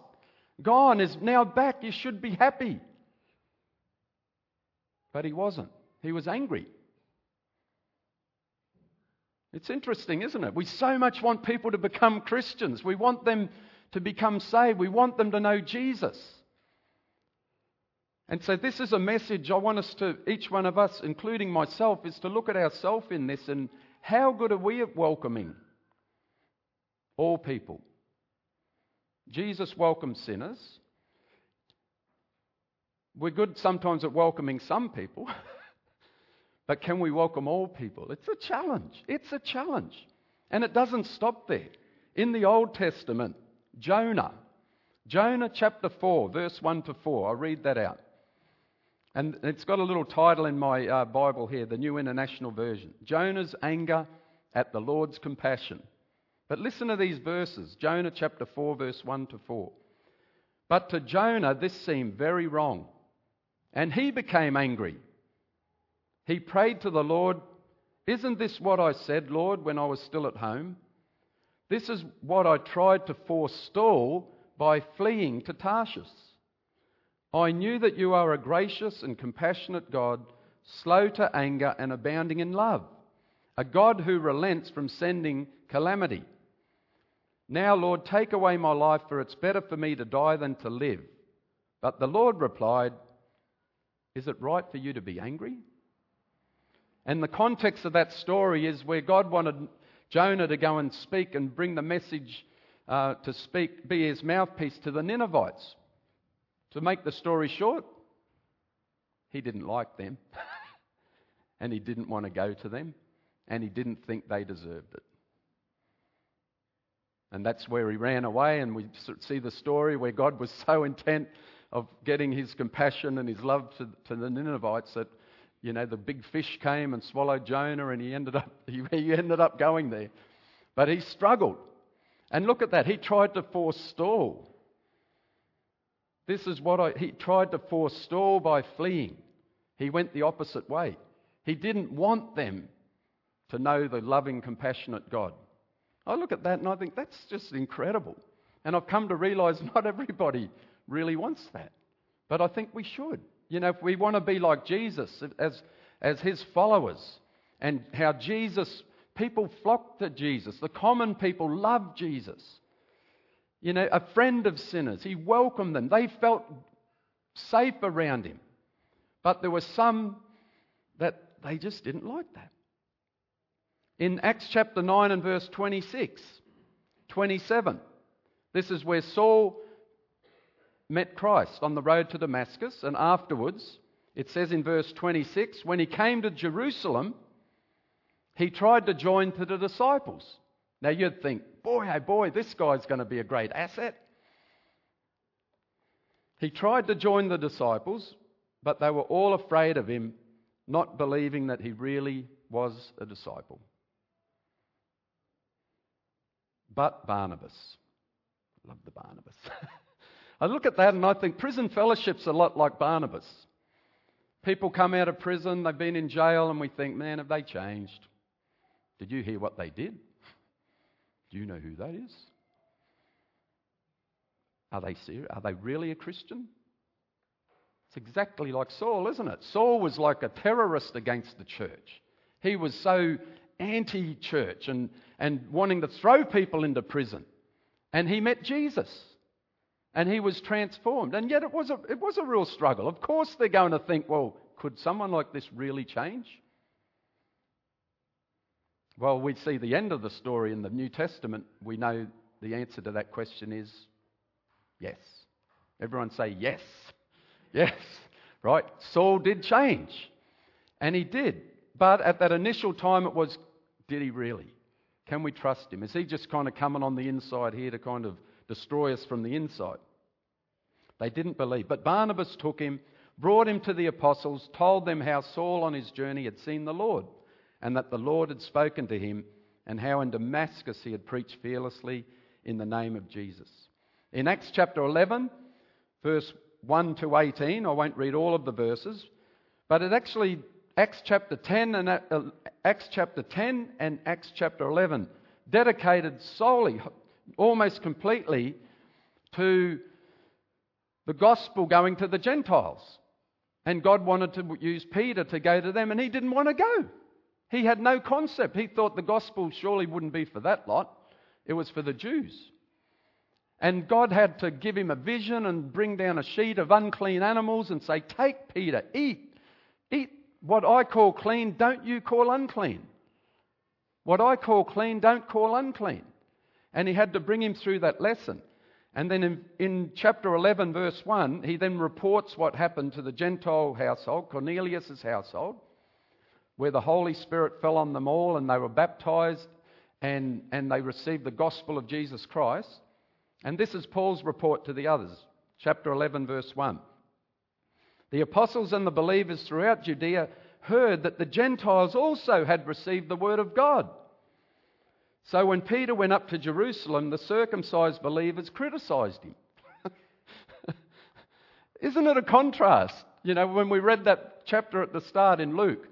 gone, 0.62 1.00
is 1.00 1.16
now 1.20 1.44
back. 1.44 1.82
You 1.82 1.92
should 1.92 2.20
be 2.20 2.30
happy. 2.30 2.80
But 5.12 5.24
he 5.24 5.32
wasn't. 5.32 5.70
He 6.02 6.12
was 6.12 6.28
angry. 6.28 6.66
It's 9.52 9.70
interesting, 9.70 10.22
isn't 10.22 10.44
it? 10.44 10.54
We 10.54 10.66
so 10.66 10.98
much 10.98 11.22
want 11.22 11.42
people 11.42 11.70
to 11.70 11.78
become 11.78 12.20
Christians. 12.20 12.84
We 12.84 12.94
want 12.94 13.24
them 13.24 13.48
to 13.92 14.00
become 14.00 14.40
saved. 14.40 14.78
We 14.78 14.88
want 14.88 15.16
them 15.16 15.30
to 15.30 15.40
know 15.40 15.60
Jesus. 15.60 16.18
And 18.28 18.42
so, 18.42 18.56
this 18.56 18.80
is 18.80 18.92
a 18.92 18.98
message 18.98 19.50
I 19.50 19.56
want 19.56 19.78
us 19.78 19.94
to, 19.98 20.16
each 20.26 20.50
one 20.50 20.66
of 20.66 20.78
us, 20.78 21.00
including 21.04 21.50
myself, 21.50 22.04
is 22.04 22.18
to 22.20 22.28
look 22.28 22.48
at 22.48 22.56
ourselves 22.56 23.06
in 23.10 23.26
this 23.26 23.46
and 23.48 23.68
how 24.00 24.32
good 24.32 24.52
are 24.52 24.56
we 24.56 24.82
at 24.82 24.96
welcoming 24.96 25.54
all 27.16 27.38
people? 27.38 27.80
Jesus 29.30 29.74
welcomes 29.76 30.20
sinners. 30.20 30.58
We're 33.16 33.30
good 33.30 33.56
sometimes 33.58 34.04
at 34.04 34.12
welcoming 34.12 34.60
some 34.60 34.90
people. 34.90 35.28
But 36.66 36.80
can 36.80 36.98
we 36.98 37.12
welcome 37.12 37.46
all 37.46 37.68
people? 37.68 38.10
It's 38.10 38.26
a 38.26 38.48
challenge. 38.48 39.04
It's 39.06 39.30
a 39.32 39.38
challenge. 39.38 39.94
And 40.50 40.64
it 40.64 40.74
doesn't 40.74 41.06
stop 41.06 41.46
there. 41.46 41.68
In 42.16 42.32
the 42.32 42.44
Old 42.44 42.74
Testament, 42.74 43.36
Jonah, 43.78 44.32
Jonah 45.06 45.50
chapter 45.52 45.88
4, 46.00 46.30
verse 46.30 46.58
1 46.60 46.82
to 46.82 46.94
4, 47.04 47.28
I'll 47.28 47.36
read 47.36 47.62
that 47.62 47.78
out. 47.78 48.00
And 49.16 49.36
it's 49.42 49.64
got 49.64 49.80
a 49.80 49.82
little 49.82 50.04
title 50.04 50.46
in 50.46 50.56
my 50.56 50.86
uh, 50.86 51.04
Bible 51.04 51.48
here, 51.48 51.66
the 51.66 51.76
New 51.76 51.98
International 51.98 52.52
Version 52.52 52.94
Jonah's 53.02 53.56
anger 53.64 54.06
at 54.54 54.72
the 54.72 54.80
Lord's 54.80 55.18
compassion. 55.18 55.82
But 56.48 56.60
listen 56.60 56.86
to 56.88 56.96
these 56.96 57.18
verses 57.18 57.76
Jonah 57.80 58.12
chapter 58.14 58.46
4, 58.46 58.76
verse 58.76 59.04
1 59.04 59.26
to 59.28 59.40
4. 59.48 59.72
But 60.68 60.90
to 60.90 61.00
Jonah, 61.00 61.54
this 61.54 61.74
seemed 61.84 62.14
very 62.14 62.46
wrong. 62.46 62.86
And 63.72 63.92
he 63.92 64.12
became 64.12 64.56
angry 64.56 64.96
he 66.26 66.40
prayed 66.40 66.80
to 66.80 66.90
the 66.90 67.04
Lord, 67.04 67.40
Isn't 68.06 68.38
this 68.38 68.60
what 68.60 68.80
I 68.80 68.92
said, 68.92 69.30
Lord, 69.30 69.64
when 69.64 69.78
I 69.78 69.86
was 69.86 70.00
still 70.00 70.26
at 70.26 70.36
home? 70.36 70.76
This 71.70 71.88
is 71.88 72.04
what 72.20 72.46
I 72.46 72.58
tried 72.58 73.06
to 73.06 73.14
forestall 73.26 74.28
by 74.58 74.80
fleeing 74.96 75.42
to 75.42 75.52
Tarshish. 75.52 76.04
I 77.36 77.52
knew 77.52 77.78
that 77.80 77.98
you 77.98 78.14
are 78.14 78.32
a 78.32 78.38
gracious 78.38 79.02
and 79.02 79.18
compassionate 79.18 79.90
God, 79.90 80.24
slow 80.82 81.10
to 81.10 81.36
anger 81.36 81.74
and 81.78 81.92
abounding 81.92 82.40
in 82.40 82.52
love, 82.52 82.82
a 83.58 83.64
God 83.64 84.00
who 84.00 84.18
relents 84.18 84.70
from 84.70 84.88
sending 84.88 85.46
calamity. 85.68 86.24
Now, 87.46 87.74
Lord, 87.74 88.06
take 88.06 88.32
away 88.32 88.56
my 88.56 88.72
life, 88.72 89.02
for 89.10 89.20
it's 89.20 89.34
better 89.34 89.60
for 89.60 89.76
me 89.76 89.94
to 89.96 90.06
die 90.06 90.36
than 90.36 90.54
to 90.56 90.70
live. 90.70 91.00
But 91.82 92.00
the 92.00 92.08
Lord 92.08 92.40
replied, 92.40 92.94
Is 94.14 94.28
it 94.28 94.40
right 94.40 94.64
for 94.70 94.78
you 94.78 94.94
to 94.94 95.02
be 95.02 95.20
angry? 95.20 95.58
And 97.04 97.22
the 97.22 97.28
context 97.28 97.84
of 97.84 97.92
that 97.92 98.12
story 98.12 98.66
is 98.66 98.82
where 98.82 99.02
God 99.02 99.30
wanted 99.30 99.68
Jonah 100.08 100.48
to 100.48 100.56
go 100.56 100.78
and 100.78 100.90
speak 100.90 101.34
and 101.34 101.54
bring 101.54 101.74
the 101.74 101.82
message 101.82 102.46
uh, 102.88 103.14
to 103.24 103.34
speak, 103.34 103.86
be 103.86 104.08
his 104.08 104.22
mouthpiece 104.22 104.78
to 104.84 104.90
the 104.90 105.02
Ninevites. 105.02 105.74
To 106.76 106.82
make 106.82 107.04
the 107.04 107.12
story 107.12 107.48
short, 107.48 107.86
he 109.30 109.40
didn't 109.40 109.66
like 109.66 109.96
them, 109.96 110.18
and 111.60 111.72
he 111.72 111.78
didn't 111.78 112.10
want 112.10 112.24
to 112.26 112.30
go 112.30 112.52
to 112.52 112.68
them, 112.68 112.92
and 113.48 113.62
he 113.62 113.70
didn't 113.70 114.06
think 114.06 114.28
they 114.28 114.44
deserved 114.44 114.92
it. 114.92 115.02
And 117.32 117.46
that's 117.46 117.66
where 117.66 117.90
he 117.90 117.96
ran 117.96 118.26
away, 118.26 118.60
and 118.60 118.76
we 118.76 118.88
see 119.20 119.38
the 119.38 119.50
story 119.50 119.96
where 119.96 120.12
God 120.12 120.38
was 120.38 120.52
so 120.66 120.84
intent 120.84 121.28
of 121.72 121.88
getting 122.04 122.30
his 122.30 122.52
compassion 122.52 123.16
and 123.16 123.26
his 123.26 123.40
love 123.40 123.70
to, 123.78 123.88
to 124.08 124.14
the 124.14 124.28
Ninevites 124.28 124.92
that 124.92 125.08
you 125.62 125.72
know, 125.72 125.86
the 125.86 125.96
big 125.96 126.26
fish 126.30 126.58
came 126.62 126.92
and 126.92 127.02
swallowed 127.02 127.46
Jonah, 127.46 127.88
and 127.88 128.02
he 128.02 128.14
ended 128.14 128.36
up, 128.36 128.50
he, 128.66 128.82
he 128.90 129.14
ended 129.14 129.40
up 129.40 129.58
going 129.58 129.88
there. 129.88 130.10
But 130.74 130.88
he 130.88 131.00
struggled. 131.00 131.56
And 132.30 132.46
look 132.46 132.60
at 132.60 132.72
that. 132.72 132.84
He 132.84 132.98
tried 132.98 133.32
to 133.32 133.42
forestall. 133.44 134.55
This 136.26 136.46
is 136.46 136.60
what 136.60 136.80
I, 136.80 136.92
he 136.96 137.12
tried 137.12 137.52
to 137.52 137.58
forestall 137.58 138.40
by 138.40 138.62
fleeing. 138.76 139.16
He 139.76 139.90
went 139.90 140.12
the 140.12 140.22
opposite 140.22 140.68
way. 140.68 140.96
He 141.44 141.54
didn't 141.54 141.92
want 141.92 142.34
them 142.34 142.68
to 143.50 143.58
know 143.58 143.86
the 143.86 144.00
loving, 144.00 144.40
compassionate 144.40 145.08
God. 145.10 145.32
I 146.06 146.14
look 146.14 146.32
at 146.32 146.42
that 146.44 146.58
and 146.58 146.68
I 146.68 146.76
think 146.76 146.96
that's 146.96 147.16
just 147.30 147.52
incredible. 147.52 148.16
And 148.64 148.74
I've 148.74 148.86
come 148.86 149.08
to 149.08 149.16
realize 149.16 149.56
not 149.74 149.86
everybody 149.86 150.50
really 150.88 151.16
wants 151.16 151.42
that. 151.52 151.72
But 152.28 152.40
I 152.40 152.48
think 152.48 152.70
we 152.72 152.82
should. 152.82 153.20
You 153.48 153.60
know, 153.60 153.68
if 153.68 153.80
we 153.82 153.94
want 153.94 154.14
to 154.16 154.20
be 154.20 154.40
like 154.40 154.66
Jesus 154.66 155.22
as, 155.38 155.62
as 156.02 156.18
his 156.20 156.44
followers 156.52 156.98
and 157.60 157.84
how 157.92 158.12
Jesus 158.12 158.82
People 159.16 159.50
flocked 159.62 160.00
to 160.00 160.10
Jesus. 160.10 160.56
The 160.60 160.68
common 160.68 161.14
people 161.14 161.50
loved 161.50 161.96
Jesus. 161.96 162.42
You 163.60 163.72
know, 163.72 163.88
a 163.90 164.00
friend 164.14 164.46
of 164.46 164.58
sinners. 164.58 165.02
He 165.02 165.14
welcomed 165.14 165.74
them. 165.74 165.88
They 165.88 166.08
felt 166.20 166.44
safe 167.34 167.74
around 167.82 168.26
him. 168.26 168.40
But 169.22 169.40
there 169.40 169.50
were 169.50 169.60
some 169.60 170.16
that 170.98 171.22
they 171.42 171.58
just 171.58 171.84
didn't 171.84 172.06
like 172.06 172.32
that. 172.34 172.50
In 173.98 174.20
Acts 174.20 174.48
chapter 174.50 174.82
9 174.82 175.10
and 175.10 175.22
verse 175.22 175.48
26, 175.52 176.22
27, 177.08 177.80
this 178.52 178.70
is 178.70 178.84
where 178.84 179.00
Saul 179.00 179.56
met 180.88 181.16
Christ 181.16 181.58
on 181.62 181.74
the 181.74 181.82
road 181.82 182.10
to 182.10 182.18
Damascus, 182.18 182.82
and 182.82 182.94
afterwards, 182.96 183.78
it 184.14 184.30
says 184.30 184.52
in 184.52 184.62
verse 184.62 184.92
26, 184.94 185.64
when 185.64 185.78
he 185.78 185.86
came 185.86 186.22
to 186.22 186.30
Jerusalem, 186.30 187.14
he 188.34 188.50
tried 188.50 188.86
to 188.86 188.94
join 188.94 189.32
to 189.32 189.44
the 189.44 189.56
disciples. 189.56 190.24
Now 190.82 190.90
you'd 190.90 191.22
think, 191.22 191.42
boy, 191.62 191.86
oh 191.92 192.00
boy, 192.00 192.30
this 192.30 192.52
guy's 192.54 192.86
going 192.86 192.98
to 192.98 193.04
be 193.04 193.18
a 193.18 193.24
great 193.24 193.52
asset. 193.52 193.96
He 196.38 196.50
tried 196.50 196.88
to 196.88 196.94
join 196.94 197.28
the 197.28 197.38
disciples, 197.38 198.14
but 198.62 198.78
they 198.78 198.90
were 198.90 199.02
all 199.02 199.34
afraid 199.34 199.78
of 199.78 199.88
him, 199.88 200.14
not 200.68 200.98
believing 200.98 201.46
that 201.46 201.60
he 201.60 201.72
really 201.72 202.26
was 202.50 202.92
a 202.98 203.06
disciple. 203.06 203.60
But 206.74 207.06
Barnabas, 207.06 207.54
love 208.66 208.76
the 208.84 208.90
Barnabas. 208.90 209.34
I 210.40 210.46
look 210.46 210.66
at 210.66 210.76
that 210.76 210.92
and 210.92 211.06
I 211.06 211.14
think 211.14 211.38
prison 211.38 211.70
fellowship's 211.70 212.26
a 212.26 212.32
lot 212.32 212.58
like 212.58 212.78
Barnabas. 212.78 213.24
People 214.44 214.70
come 214.70 214.92
out 214.92 215.08
of 215.08 215.18
prison, 215.18 215.62
they've 215.62 215.76
been 215.76 215.96
in 215.96 216.08
jail, 216.08 216.50
and 216.50 216.60
we 216.60 216.68
think, 216.68 216.94
man, 216.94 217.18
have 217.18 217.28
they 217.28 217.42
changed? 217.42 217.98
Did 218.98 219.10
you 219.10 219.22
hear 219.22 219.40
what 219.40 219.56
they 219.56 219.70
did? 219.70 219.98
Do 221.36 221.40
you 221.40 221.46
know 221.46 221.58
who 221.58 221.76
that 221.76 221.94
is? 221.94 222.10
Are 224.72 224.80
they 224.80 224.94
serious? 225.04 225.26
Are 225.28 225.42
they 225.42 225.52
really 225.52 225.90
a 225.90 225.94
Christian? 225.94 226.46
It's 227.88 227.98
exactly 227.98 228.52
like 228.52 228.70
Saul, 228.70 229.06
isn't 229.08 229.28
it? 229.28 229.40
Saul 229.52 229.78
was 229.78 229.98
like 229.98 230.22
a 230.22 230.30
terrorist 230.30 230.92
against 230.96 231.36
the 231.36 231.44
church. 231.44 232.00
He 232.40 232.56
was 232.56 232.72
so 232.82 233.18
anti 233.60 234.14
church 234.14 234.68
and, 234.68 234.88
and 235.18 235.50
wanting 235.52 235.82
to 235.82 235.88
throw 236.00 236.24
people 236.24 236.64
into 236.64 236.80
prison. 236.80 237.26
And 237.92 238.08
he 238.08 238.18
met 238.22 238.42
Jesus. 238.42 238.88
And 239.92 240.10
he 240.10 240.20
was 240.20 240.40
transformed. 240.40 241.14
And 241.14 241.30
yet 241.30 241.42
it 241.42 241.52
was, 241.52 241.68
a, 241.68 241.76
it 241.90 242.00
was 242.00 242.16
a 242.16 242.24
real 242.24 242.46
struggle. 242.46 242.88
Of 242.88 243.02
course, 243.02 243.28
they're 243.38 243.48
going 243.48 243.72
to 243.72 243.78
think, 243.78 244.08
well, 244.08 244.38
could 244.56 244.78
someone 244.78 245.10
like 245.10 245.34
this 245.34 245.46
really 245.54 245.84
change? 245.84 246.24
Well, 248.98 249.20
we 249.20 249.34
see 249.34 249.58
the 249.58 249.74
end 249.74 249.92
of 249.92 250.00
the 250.00 250.10
story 250.10 250.52
in 250.52 250.62
the 250.62 250.70
New 250.70 250.88
Testament. 250.88 251.44
We 251.62 251.76
know 251.76 252.06
the 252.40 252.54
answer 252.54 252.80
to 252.80 252.92
that 252.92 253.12
question 253.12 253.52
is 253.52 253.70
yes. 254.80 254.96
Everyone 255.80 256.10
say 256.10 256.36
yes. 256.38 256.60
Yes. 257.52 257.72
Right? 258.42 258.64
Saul 258.92 259.18
did 259.18 259.42
change. 259.42 260.10
And 260.78 260.94
he 260.94 261.04
did. 261.04 261.40
But 261.78 262.02
at 262.02 262.18
that 262.18 262.30
initial 262.30 262.74
time, 262.74 263.06
it 263.06 263.14
was 263.14 263.38
did 263.88 264.02
he 264.02 264.10
really? 264.10 264.52
Can 265.06 265.22
we 265.22 265.32
trust 265.32 265.72
him? 265.72 265.82
Is 265.82 265.92
he 265.92 266.04
just 266.04 266.28
kind 266.28 266.48
of 266.48 266.54
coming 266.54 266.82
on 266.82 266.96
the 266.96 267.08
inside 267.08 267.54
here 267.54 267.70
to 267.70 267.78
kind 267.78 268.04
of 268.04 268.18
destroy 268.46 268.92
us 268.92 269.02
from 269.06 269.22
the 269.22 269.36
inside? 269.36 269.78
They 270.98 271.08
didn't 271.08 271.38
believe. 271.38 271.66
But 271.66 271.82
Barnabas 271.82 272.36
took 272.38 272.60
him, 272.60 272.78
brought 273.16 273.48
him 273.48 273.60
to 273.60 273.72
the 273.72 273.86
apostles, 273.86 274.50
told 274.54 274.84
them 274.84 275.00
how 275.00 275.22
Saul 275.22 275.62
on 275.62 275.72
his 275.72 275.90
journey 275.92 276.24
had 276.24 276.38
seen 276.40 276.66
the 276.66 276.74
Lord 276.74 277.06
and 277.62 277.76
that 277.76 277.90
the 277.90 277.98
Lord 277.98 278.28
had 278.28 278.42
spoken 278.42 278.86
to 278.88 278.98
him, 278.98 279.24
and 279.66 279.80
how 279.80 280.00
in 280.00 280.10
Damascus 280.10 280.78
he 280.84 280.92
had 280.92 281.06
preached 281.06 281.36
fearlessly 281.42 282.04
in 282.44 282.58
the 282.58 282.66
name 282.66 282.96
of 282.96 283.08
Jesus. 283.08 283.48
In 284.12 284.28
Acts 284.28 284.50
chapter 284.54 284.82
11, 284.84 285.30
verse 286.02 286.32
1 286.66 286.94
to 286.96 287.16
18, 287.16 287.66
I 287.66 287.72
won't 287.72 287.96
read 287.96 288.14
all 288.14 288.34
of 288.34 288.44
the 288.44 288.52
verses, 288.52 289.04
but 289.68 289.82
it 289.82 289.92
actually, 289.92 290.38
Acts 290.76 291.02
chapter 291.04 291.36
10 291.36 291.74
and 291.74 291.88
uh, 291.88 291.98
Acts 292.64 292.88
chapter 292.92 293.22
10 293.22 293.70
and 293.80 293.98
Acts 294.06 294.32
chapter 294.34 294.68
11, 294.68 295.08
dedicated 295.50 296.20
solely, 296.36 296.80
almost 297.36 297.82
completely, 297.82 298.54
to 299.34 299.80
the 301.06 301.14
gospel 301.14 301.66
going 301.66 301.96
to 301.96 302.08
the 302.08 302.18
Gentiles. 302.18 302.82
And 303.64 303.82
God 303.82 304.06
wanted 304.06 304.34
to 304.34 304.56
use 304.60 304.86
Peter 304.92 305.24
to 305.24 305.40
go 305.40 305.60
to 305.60 305.72
them, 305.72 305.90
and 305.90 306.00
he 306.00 306.08
didn't 306.08 306.30
want 306.30 306.48
to 306.48 306.54
go. 306.54 306.84
He 307.50 307.64
had 307.64 307.80
no 307.80 308.00
concept. 308.00 308.56
He 308.56 308.66
thought 308.66 308.96
the 308.96 309.02
gospel 309.02 309.50
surely 309.50 309.86
wouldn't 309.86 310.12
be 310.12 310.24
for 310.24 310.40
that 310.40 310.66
lot, 310.68 310.92
it 311.44 311.52
was 311.52 311.70
for 311.70 311.82
the 311.82 311.92
Jews. 311.92 312.32
And 313.58 313.88
God 313.88 314.12
had 314.12 314.40
to 314.40 314.50
give 314.50 314.76
him 314.76 314.90
a 314.90 314.96
vision 314.96 315.46
and 315.46 315.72
bring 315.72 315.96
down 315.96 316.18
a 316.18 316.22
sheet 316.22 316.58
of 316.58 316.70
unclean 316.70 317.22
animals 317.22 317.70
and 317.70 317.82
say, 317.82 318.00
Take 318.00 318.52
Peter, 318.52 318.82
eat. 318.94 319.34
Eat 319.90 320.10
what 320.42 320.64
I 320.64 320.84
call 320.84 321.12
clean, 321.12 321.56
don't 321.56 321.86
you 321.86 322.00
call 322.02 322.30
unclean. 322.30 322.82
What 324.04 324.20
I 324.20 324.36
call 324.36 324.64
clean, 324.64 325.00
don't 325.00 325.26
call 325.26 325.56
unclean. 325.56 326.04
And 326.74 326.86
he 326.86 326.92
had 326.92 327.14
to 327.14 327.20
bring 327.20 327.42
him 327.42 327.54
through 327.54 327.80
that 327.80 328.00
lesson. 328.00 328.42
And 328.94 329.10
then 329.10 329.22
in, 329.22 329.44
in, 329.58 329.92
chapter 329.94 330.34
11, 330.34 330.72
verse 330.74 331.00
1, 331.04 331.42
he 331.42 331.56
then 331.56 331.78
reports 331.78 332.36
what 332.36 332.54
happened 332.54 332.92
to 332.94 333.02
the 333.02 333.12
Gentile 333.12 333.74
household, 333.74 334.28
Cornelius' 334.28 335.02
household 335.02 335.56
where 336.56 336.70
the 336.70 336.80
Holy 336.80 337.14
Spirit 337.14 337.60
fell 337.60 337.76
on 337.76 337.92
them 337.92 338.08
all 338.08 338.36
and 338.36 338.48
they 338.48 338.58
were 338.58 338.68
baptized 338.68 339.46
and, 340.02 340.42
and 340.52 340.70
they 340.70 340.80
received 340.80 341.24
the 341.24 341.30
gospel 341.30 341.78
of 341.78 341.86
Jesus 341.86 342.26
Christ. 342.26 342.68
And 343.44 343.58
this 343.58 343.74
is 343.74 343.86
Paul's 343.86 344.24
report 344.24 344.64
to 344.64 344.72
the 344.72 344.88
others, 344.88 345.12
chapter 345.58 345.92
11, 345.92 346.26
verse 346.26 346.50
1. 346.54 346.78
The 348.10 348.20
apostles 348.22 348.72
and 348.72 348.86
the 348.86 348.90
believers 348.90 349.44
throughout 349.46 349.82
Judea 349.82 350.28
heard 350.60 351.02
that 351.02 351.18
the 351.18 351.26
Gentiles 351.26 351.94
also 351.94 352.44
had 352.44 352.66
received 352.66 353.08
the 353.08 353.16
word 353.16 353.38
of 353.38 353.54
God. 353.54 353.88
So 355.24 355.44
when 355.46 355.60
Peter 355.60 355.94
went 355.94 356.12
up 356.12 356.28
to 356.28 356.38
Jerusalem, 356.38 357.10
the 357.10 357.18
circumcised 357.18 358.00
believers 358.00 358.48
criticized 358.48 359.22
him. 359.22 359.34
Isn't 361.80 362.06
it 362.06 362.16
a 362.16 362.22
contrast? 362.22 362.94
You 363.22 363.34
know, 363.34 363.46
when 363.48 363.68
we 363.68 363.80
read 363.80 364.04
that 364.04 364.42
chapter 364.46 364.82
at 364.82 364.92
the 364.92 365.00
start 365.00 365.40
in 365.40 365.56
Luke, 365.56 365.86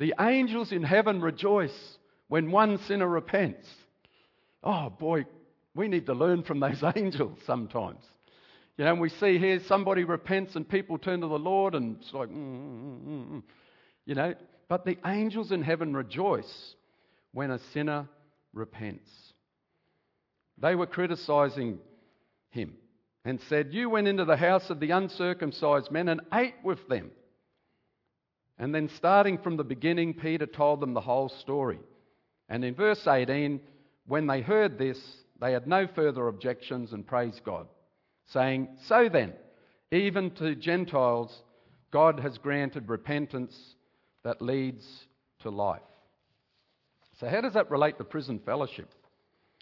the 0.00 0.14
angels 0.18 0.72
in 0.72 0.82
heaven 0.82 1.20
rejoice 1.20 1.98
when 2.28 2.50
one 2.50 2.78
sinner 2.88 3.06
repents. 3.06 3.68
Oh 4.64 4.88
boy, 4.88 5.26
we 5.74 5.88
need 5.88 6.06
to 6.06 6.14
learn 6.14 6.42
from 6.42 6.58
those 6.58 6.82
angels 6.96 7.38
sometimes. 7.46 8.02
You 8.78 8.86
know, 8.86 8.94
we 8.94 9.10
see 9.10 9.38
here 9.38 9.60
somebody 9.68 10.04
repents 10.04 10.56
and 10.56 10.66
people 10.66 10.96
turn 10.96 11.20
to 11.20 11.28
the 11.28 11.38
Lord, 11.38 11.74
and 11.74 11.98
it's 12.00 12.14
like, 12.14 12.30
mm, 12.30 12.34
mm, 12.34 13.00
mm, 13.02 13.28
mm, 13.28 13.42
you 14.06 14.14
know. 14.14 14.34
But 14.70 14.86
the 14.86 14.96
angels 15.04 15.52
in 15.52 15.60
heaven 15.60 15.94
rejoice 15.94 16.74
when 17.32 17.50
a 17.50 17.60
sinner 17.74 18.08
repents. 18.54 19.10
They 20.56 20.76
were 20.76 20.86
criticizing 20.86 21.78
him 22.48 22.72
and 23.26 23.38
said, 23.50 23.74
You 23.74 23.90
went 23.90 24.08
into 24.08 24.24
the 24.24 24.36
house 24.36 24.70
of 24.70 24.80
the 24.80 24.92
uncircumcised 24.92 25.90
men 25.90 26.08
and 26.08 26.22
ate 26.32 26.54
with 26.64 26.88
them. 26.88 27.10
And 28.60 28.74
then, 28.74 28.90
starting 28.94 29.38
from 29.38 29.56
the 29.56 29.64
beginning, 29.64 30.12
Peter 30.12 30.44
told 30.44 30.80
them 30.80 30.92
the 30.92 31.00
whole 31.00 31.30
story. 31.30 31.80
And 32.50 32.62
in 32.62 32.74
verse 32.74 33.06
18, 33.06 33.58
when 34.06 34.26
they 34.26 34.42
heard 34.42 34.76
this, 34.76 35.00
they 35.40 35.52
had 35.52 35.66
no 35.66 35.86
further 35.86 36.28
objections 36.28 36.92
and 36.92 37.06
praised 37.06 37.42
God, 37.42 37.68
saying, 38.26 38.68
So 38.86 39.08
then, 39.10 39.32
even 39.90 40.30
to 40.32 40.54
Gentiles, 40.54 41.42
God 41.90 42.20
has 42.20 42.36
granted 42.36 42.90
repentance 42.90 43.56
that 44.24 44.42
leads 44.42 44.86
to 45.40 45.48
life. 45.48 45.80
So, 47.18 47.28
how 47.28 47.40
does 47.40 47.54
that 47.54 47.70
relate 47.70 47.96
to 47.96 48.04
prison 48.04 48.42
fellowship? 48.44 48.92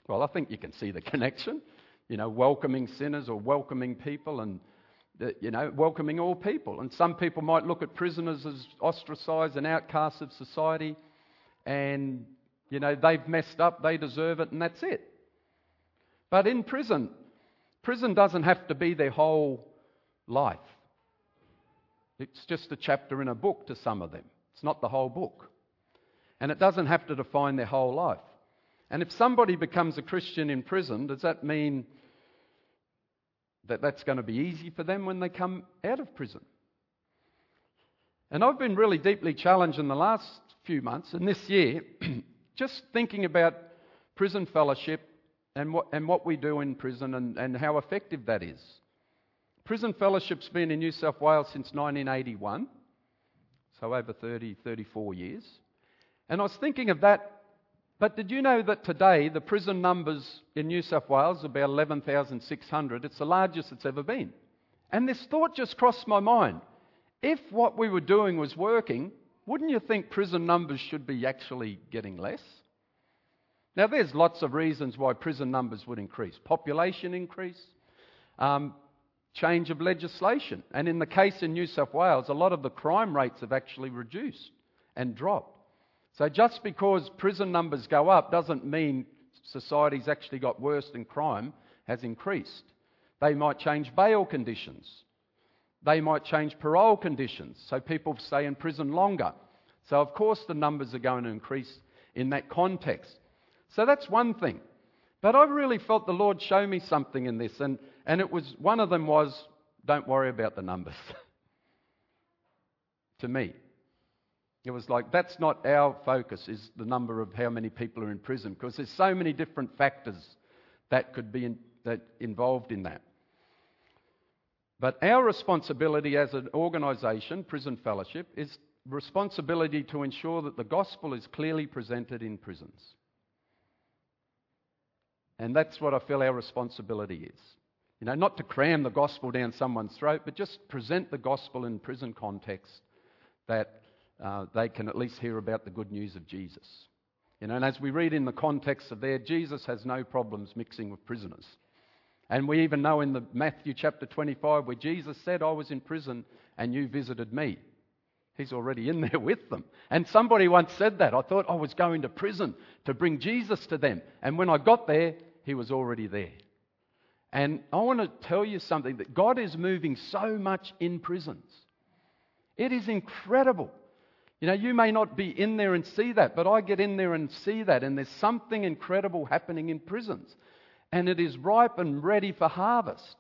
Well, 0.09 0.23
I 0.23 0.27
think 0.27 0.51
you 0.51 0.59
can 0.59 0.73
see 0.73 0.91
the 0.91 1.01
connection. 1.13 1.63
You 2.09 2.17
know, 2.17 2.29
welcoming 2.29 2.89
sinners 2.99 3.29
or 3.29 3.39
welcoming 3.39 3.95
people 3.95 4.41
and 4.41 4.59
you 5.41 5.51
know, 5.51 5.73
welcoming 5.75 6.21
all 6.21 6.35
people. 6.35 6.81
And 6.81 6.93
some 6.93 7.15
people 7.15 7.43
might 7.43 7.67
look 7.67 7.83
at 7.83 7.95
prisoners 7.95 8.47
as 8.47 8.67
ostracized 8.81 9.57
and 9.57 9.67
outcasts 9.67 10.21
of 10.21 10.33
society, 10.33 10.97
and, 11.67 12.25
you 12.71 12.81
know, 12.81 12.95
they've 12.95 13.27
messed 13.27 13.61
up, 13.61 13.83
they 13.83 13.97
deserve 13.97 14.41
it, 14.41 14.51
and 14.53 14.63
that's 14.63 14.83
it. 14.83 15.03
But 16.31 16.47
in 16.47 16.63
prison, 16.63 17.11
prison 17.83 18.15
doesn't 18.15 18.45
have 18.45 18.69
to 18.69 18.75
be 18.75 18.95
their 18.95 19.11
whole 19.11 19.67
life. 20.27 20.59
It's 22.19 22.45
just 22.47 22.73
a 22.73 22.77
chapter 22.77 23.23
in 23.23 23.29
a 23.29 23.35
book 23.35 23.67
to 23.69 23.77
some 23.77 24.03
of 24.03 24.11
them. 24.11 24.25
It's 24.55 24.65
not 24.65 24.81
the 24.81 24.89
whole 24.89 25.09
book. 25.09 25.51
And 26.41 26.51
it 26.51 26.59
doesn't 26.59 26.87
have 26.87 27.07
to 27.07 27.15
define 27.15 27.57
their 27.57 27.67
whole 27.67 27.95
life. 27.95 28.19
And 28.91 29.03
if 29.03 29.11
somebody 29.13 29.57
becomes 29.57 29.99
a 29.99 30.03
Christian 30.03 30.51
in 30.51 30.63
prison, 30.63 31.07
does 31.07 31.23
that 31.23 31.45
mean 31.45 31.85
that 33.69 33.81
that's 33.81 34.03
going 34.05 34.17
to 34.17 34.23
be 34.23 34.35
easy 34.35 34.71
for 34.71 34.83
them 34.83 35.07
when 35.07 35.21
they 35.21 35.29
come 35.29 35.65
out 35.85 36.01
of 36.01 36.15
prison. 36.15 36.41
And 38.31 38.45
I've 38.45 38.59
been 38.59 38.77
really 38.77 38.99
deeply 38.99 39.33
challenged 39.33 39.79
in 39.79 39.89
the 39.89 39.97
last 39.97 40.41
few 40.65 40.83
months 40.83 41.15
and 41.15 41.27
this 41.27 41.49
year 41.49 41.83
just 42.57 42.83
thinking 42.93 43.25
about 43.25 43.55
prison 44.17 44.45
fellowship 44.47 45.01
and 45.57 45.73
what, 45.73 45.87
and 45.93 46.07
what 46.07 46.27
we 46.27 46.37
do 46.37 46.61
in 46.61 46.75
prison 46.75 47.15
and, 47.15 47.39
and 47.39 47.57
how 47.57 47.79
effective 47.79 48.27
that 48.27 48.43
is. 48.43 48.61
Prison 49.65 49.93
fellowship's 49.93 50.49
been 50.49 50.71
in 50.71 50.79
New 50.79 50.93
South 50.93 51.21
Wales 51.21 51.47
since 51.49 51.73
1981, 51.73 52.69
so 53.81 53.95
over 53.95 54.13
30, 54.13 54.57
34 54.65 55.15
years. 55.15 55.45
And 56.29 56.41
I 56.41 56.45
was 56.45 56.57
thinking 56.61 56.91
of 56.91 57.01
that 57.01 57.38
but 58.01 58.17
did 58.17 58.31
you 58.31 58.43
know 58.43 58.63
that 58.63 58.85
today 58.85 59.29
the 59.29 59.41
prison 59.41 59.81
numbers 59.81 60.41
in 60.55 60.69
New 60.69 60.83
South 60.83 61.09
Wales 61.09 61.43
are 61.43 61.47
about 61.47 61.71
11,600? 61.71 63.05
It's 63.05 63.19
the 63.19 63.25
largest 63.25 63.73
it's 63.73 63.87
ever 63.87 64.03
been. 64.03 64.33
And 64.91 65.09
this 65.09 65.27
thought 65.31 65.57
just 65.57 65.77
crossed 65.77 66.07
my 66.07 66.21
mind. 66.21 66.61
If 67.23 67.41
what 67.51 67.77
we 67.77 67.89
were 67.89 68.01
doing 68.01 68.37
was 68.37 68.57
working, 68.57 69.11
wouldn't 69.47 69.71
you 69.71 69.81
think 69.81 70.11
prison 70.11 70.47
numbers 70.47 70.79
should 70.79 71.07
be 71.07 71.27
actually 71.27 71.81
getting 71.91 72.17
less? 72.17 72.43
Now, 73.75 73.87
there's 73.87 74.15
lots 74.15 74.43
of 74.43 74.55
reasons 74.55 74.97
why 74.97 75.13
prison 75.13 75.51
numbers 75.51 75.87
would 75.87 75.99
increase 75.99 76.39
population 76.45 77.15
increase, 77.15 77.61
um, 78.39 78.75
change 79.35 79.71
of 79.71 79.81
legislation. 79.81 80.63
And 80.73 80.89
in 80.89 80.99
the 80.99 81.07
case 81.07 81.43
in 81.43 81.53
New 81.53 81.67
South 81.67 81.95
Wales, 81.95 82.29
a 82.29 82.35
lot 82.35 82.53
of 82.53 82.63
the 82.63 82.71
crime 82.71 83.17
rates 83.17 83.41
have 83.41 83.53
actually 83.53 83.91
reduced 83.91 84.51
and 84.97 85.15
dropped. 85.15 85.58
So 86.19 86.29
just 86.29 86.65
because 86.65 87.09
prison 87.17 87.53
numbers 87.53 87.87
go 87.87 88.09
up 88.09 88.33
doesn't 88.33 88.67
mean 88.67 89.07
society's 89.53 90.09
actually 90.09 90.41
got 90.41 90.61
worse 90.61 90.91
and 90.93 91.09
crime 91.09 91.53
has 91.87 92.03
increased. 92.03 92.65
They 93.21 93.35
might 93.35 93.61
change 93.61 93.95
bail 93.95 94.25
conditions. 94.27 95.05
They 95.85 96.01
might 96.01 96.25
change 96.25 96.59
parole 96.59 96.97
conditions 96.97 97.57
so 97.71 97.79
people 97.79 98.19
stay 98.19 98.47
in 98.47 98.57
prison 98.57 98.93
longer. 98.93 99.33
So, 99.89 100.01
of 100.01 100.13
course, 100.13 100.41
the 100.49 100.55
numbers 100.55 100.93
are 100.93 100.99
going 100.99 101.23
to 101.23 101.31
increase 101.31 101.73
in 102.17 102.31
that 102.31 102.51
context. 102.51 103.17
So, 103.77 103.87
that's 103.87 104.11
one 104.11 104.35
thing. 104.35 104.61
But 105.23 105.37
I 105.37 105.45
really 105.45 105.79
felt 105.79 106.07
the 106.07 106.13
Lord 106.13 106.43
show 106.43 106.67
me 106.67 106.81
something 106.81 107.27
in 107.27 107.39
this, 107.39 107.61
and, 107.61 107.79
and 108.07 108.21
it 108.21 108.31
was 108.31 108.57
one 108.59 108.81
of 108.81 108.91
them 108.91 109.07
was 109.07 109.33
don't 109.87 110.07
worry 110.07 110.31
about 110.31 110.57
the 110.57 110.63
numbers. 110.63 110.95
to 113.21 113.29
me. 113.29 113.55
It 114.69 114.73
was 114.73 114.91
like, 114.91 115.11
that's 115.11 115.39
not 115.41 115.65
our 115.65 115.97
focus, 116.05 116.47
is 116.47 116.71
the 116.77 116.85
number 116.85 117.23
of 117.23 117.33
how 117.33 117.49
many 117.49 117.71
people 117.71 118.05
are 118.05 118.11
in 118.11 118.19
prison, 118.19 118.53
because 118.53 118.77
there's 118.77 118.93
so 118.99 119.15
many 119.15 119.33
different 119.33 119.79
factors 119.79 120.23
that 120.91 121.15
could 121.15 121.33
be 121.33 121.47
in, 121.47 121.59
that 121.87 122.03
involved 122.21 122.71
in 122.71 122.83
that. 122.83 123.01
But 124.79 125.03
our 125.03 125.25
responsibility 125.25 126.19
as 126.19 126.35
an 126.35 126.51
organisation, 126.53 127.45
Prison 127.45 127.79
Fellowship, 127.83 128.29
is 128.37 128.59
responsibility 128.87 129.85
to 129.85 130.03
ensure 130.03 130.43
that 130.43 130.59
the 130.59 130.65
gospel 130.65 131.15
is 131.15 131.27
clearly 131.29 131.65
presented 131.65 132.23
in 132.23 132.37
prisons. 132.37 132.79
And 135.39 135.57
that's 135.57 135.81
what 135.81 135.95
I 135.95 135.99
feel 136.01 136.23
our 136.23 136.35
responsibility 136.35 137.31
is. 137.33 137.41
You 138.03 138.07
know, 138.07 138.15
not 138.15 138.37
to 138.37 138.43
cram 138.43 138.83
the 138.83 138.91
gospel 138.91 139.31
down 139.31 139.55
someone's 139.55 139.97
throat, 139.97 140.23
but 140.27 140.37
just 140.37 140.59
present 140.69 141.11
the 141.11 141.17
gospel 141.17 141.65
in 141.65 141.79
prison 141.79 142.13
context 142.13 142.83
that 143.47 143.81
uh, 144.23 144.47
they 144.55 144.69
can 144.69 144.89
at 144.89 144.97
least 144.97 145.19
hear 145.19 145.39
about 145.39 145.65
the 145.65 145.71
good 145.71 145.93
news 145.93 146.17
of 146.17 146.27
Jesus. 146.27 146.67
You 147.41 147.47
know, 147.47 147.57
and 147.57 147.65
as 147.65 147.81
we 147.81 147.91
read 147.91 148.13
in 148.13 148.25
the 148.25 148.33
context 148.33 148.91
of 148.91 149.01
there, 149.01 149.19
Jesus 149.19 149.65
has 149.67 149.85
no 149.85 150.03
problems 150.03 150.57
mixing 150.57 150.91
with 150.91 151.05
prisoners. 151.07 151.47
And 152.31 152.49
we 152.49 152.63
even 152.65 152.83
know 152.83 153.01
in 153.01 153.13
the 153.13 153.23
Matthew 153.33 153.75
chapter 153.75 154.07
25 154.07 154.67
where 154.67 154.77
Jesus 154.77 155.17
said, 155.25 155.43
I 155.43 155.53
was 155.53 155.71
in 155.71 155.81
prison 155.81 156.25
and 156.59 156.75
you 156.75 156.89
visited 156.89 157.33
me. 157.33 157.59
He's 158.37 158.53
already 158.53 158.89
in 158.89 159.01
there 159.13 159.21
with 159.21 159.49
them. 159.51 159.65
And 159.91 160.07
somebody 160.09 160.49
once 160.49 160.73
said 160.79 160.99
that. 160.99 161.15
I 161.15 161.23
thought 161.23 161.47
I 161.49 161.55
was 161.55 161.75
going 161.75 162.03
to 162.03 162.09
prison 162.09 162.55
to 162.87 162.95
bring 162.95 163.21
Jesus 163.21 163.65
to 163.67 163.79
them. 163.79 164.03
And 164.23 164.37
when 164.37 164.51
I 164.51 164.59
got 164.59 164.87
there, 164.87 165.15
he 165.45 165.55
was 165.55 165.71
already 165.71 166.07
there. 166.07 166.33
And 167.33 167.61
I 167.73 167.77
want 167.77 168.01
to 168.01 168.29
tell 168.29 168.45
you 168.45 168.59
something 168.59 168.97
that 168.99 169.15
God 169.15 169.39
is 169.39 169.57
moving 169.57 169.97
so 169.97 170.39
much 170.39 170.73
in 170.81 170.99
prisons. 170.99 171.45
It 172.57 172.73
is 172.73 172.89
incredible. 172.89 173.71
You 174.41 174.47
know, 174.47 174.55
you 174.55 174.73
may 174.73 174.93
not 174.93 175.17
be 175.17 175.29
in 175.29 175.57
there 175.57 175.75
and 175.75 175.85
see 175.85 176.13
that, 176.13 176.37
but 176.37 176.47
I 176.47 176.61
get 176.61 176.79
in 176.79 176.97
there 176.97 177.15
and 177.15 177.31
see 177.31 177.65
that, 177.65 177.83
and 177.83 177.99
there's 177.99 178.09
something 178.21 178.65
incredible 178.65 179.25
happening 179.25 179.69
in 179.71 179.81
prisons. 179.81 180.35
And 180.93 181.09
it 181.09 181.21
is 181.21 181.37
ripe 181.37 181.79
and 181.79 182.03
ready 182.03 182.33
for 182.33 182.49
harvest 182.49 183.17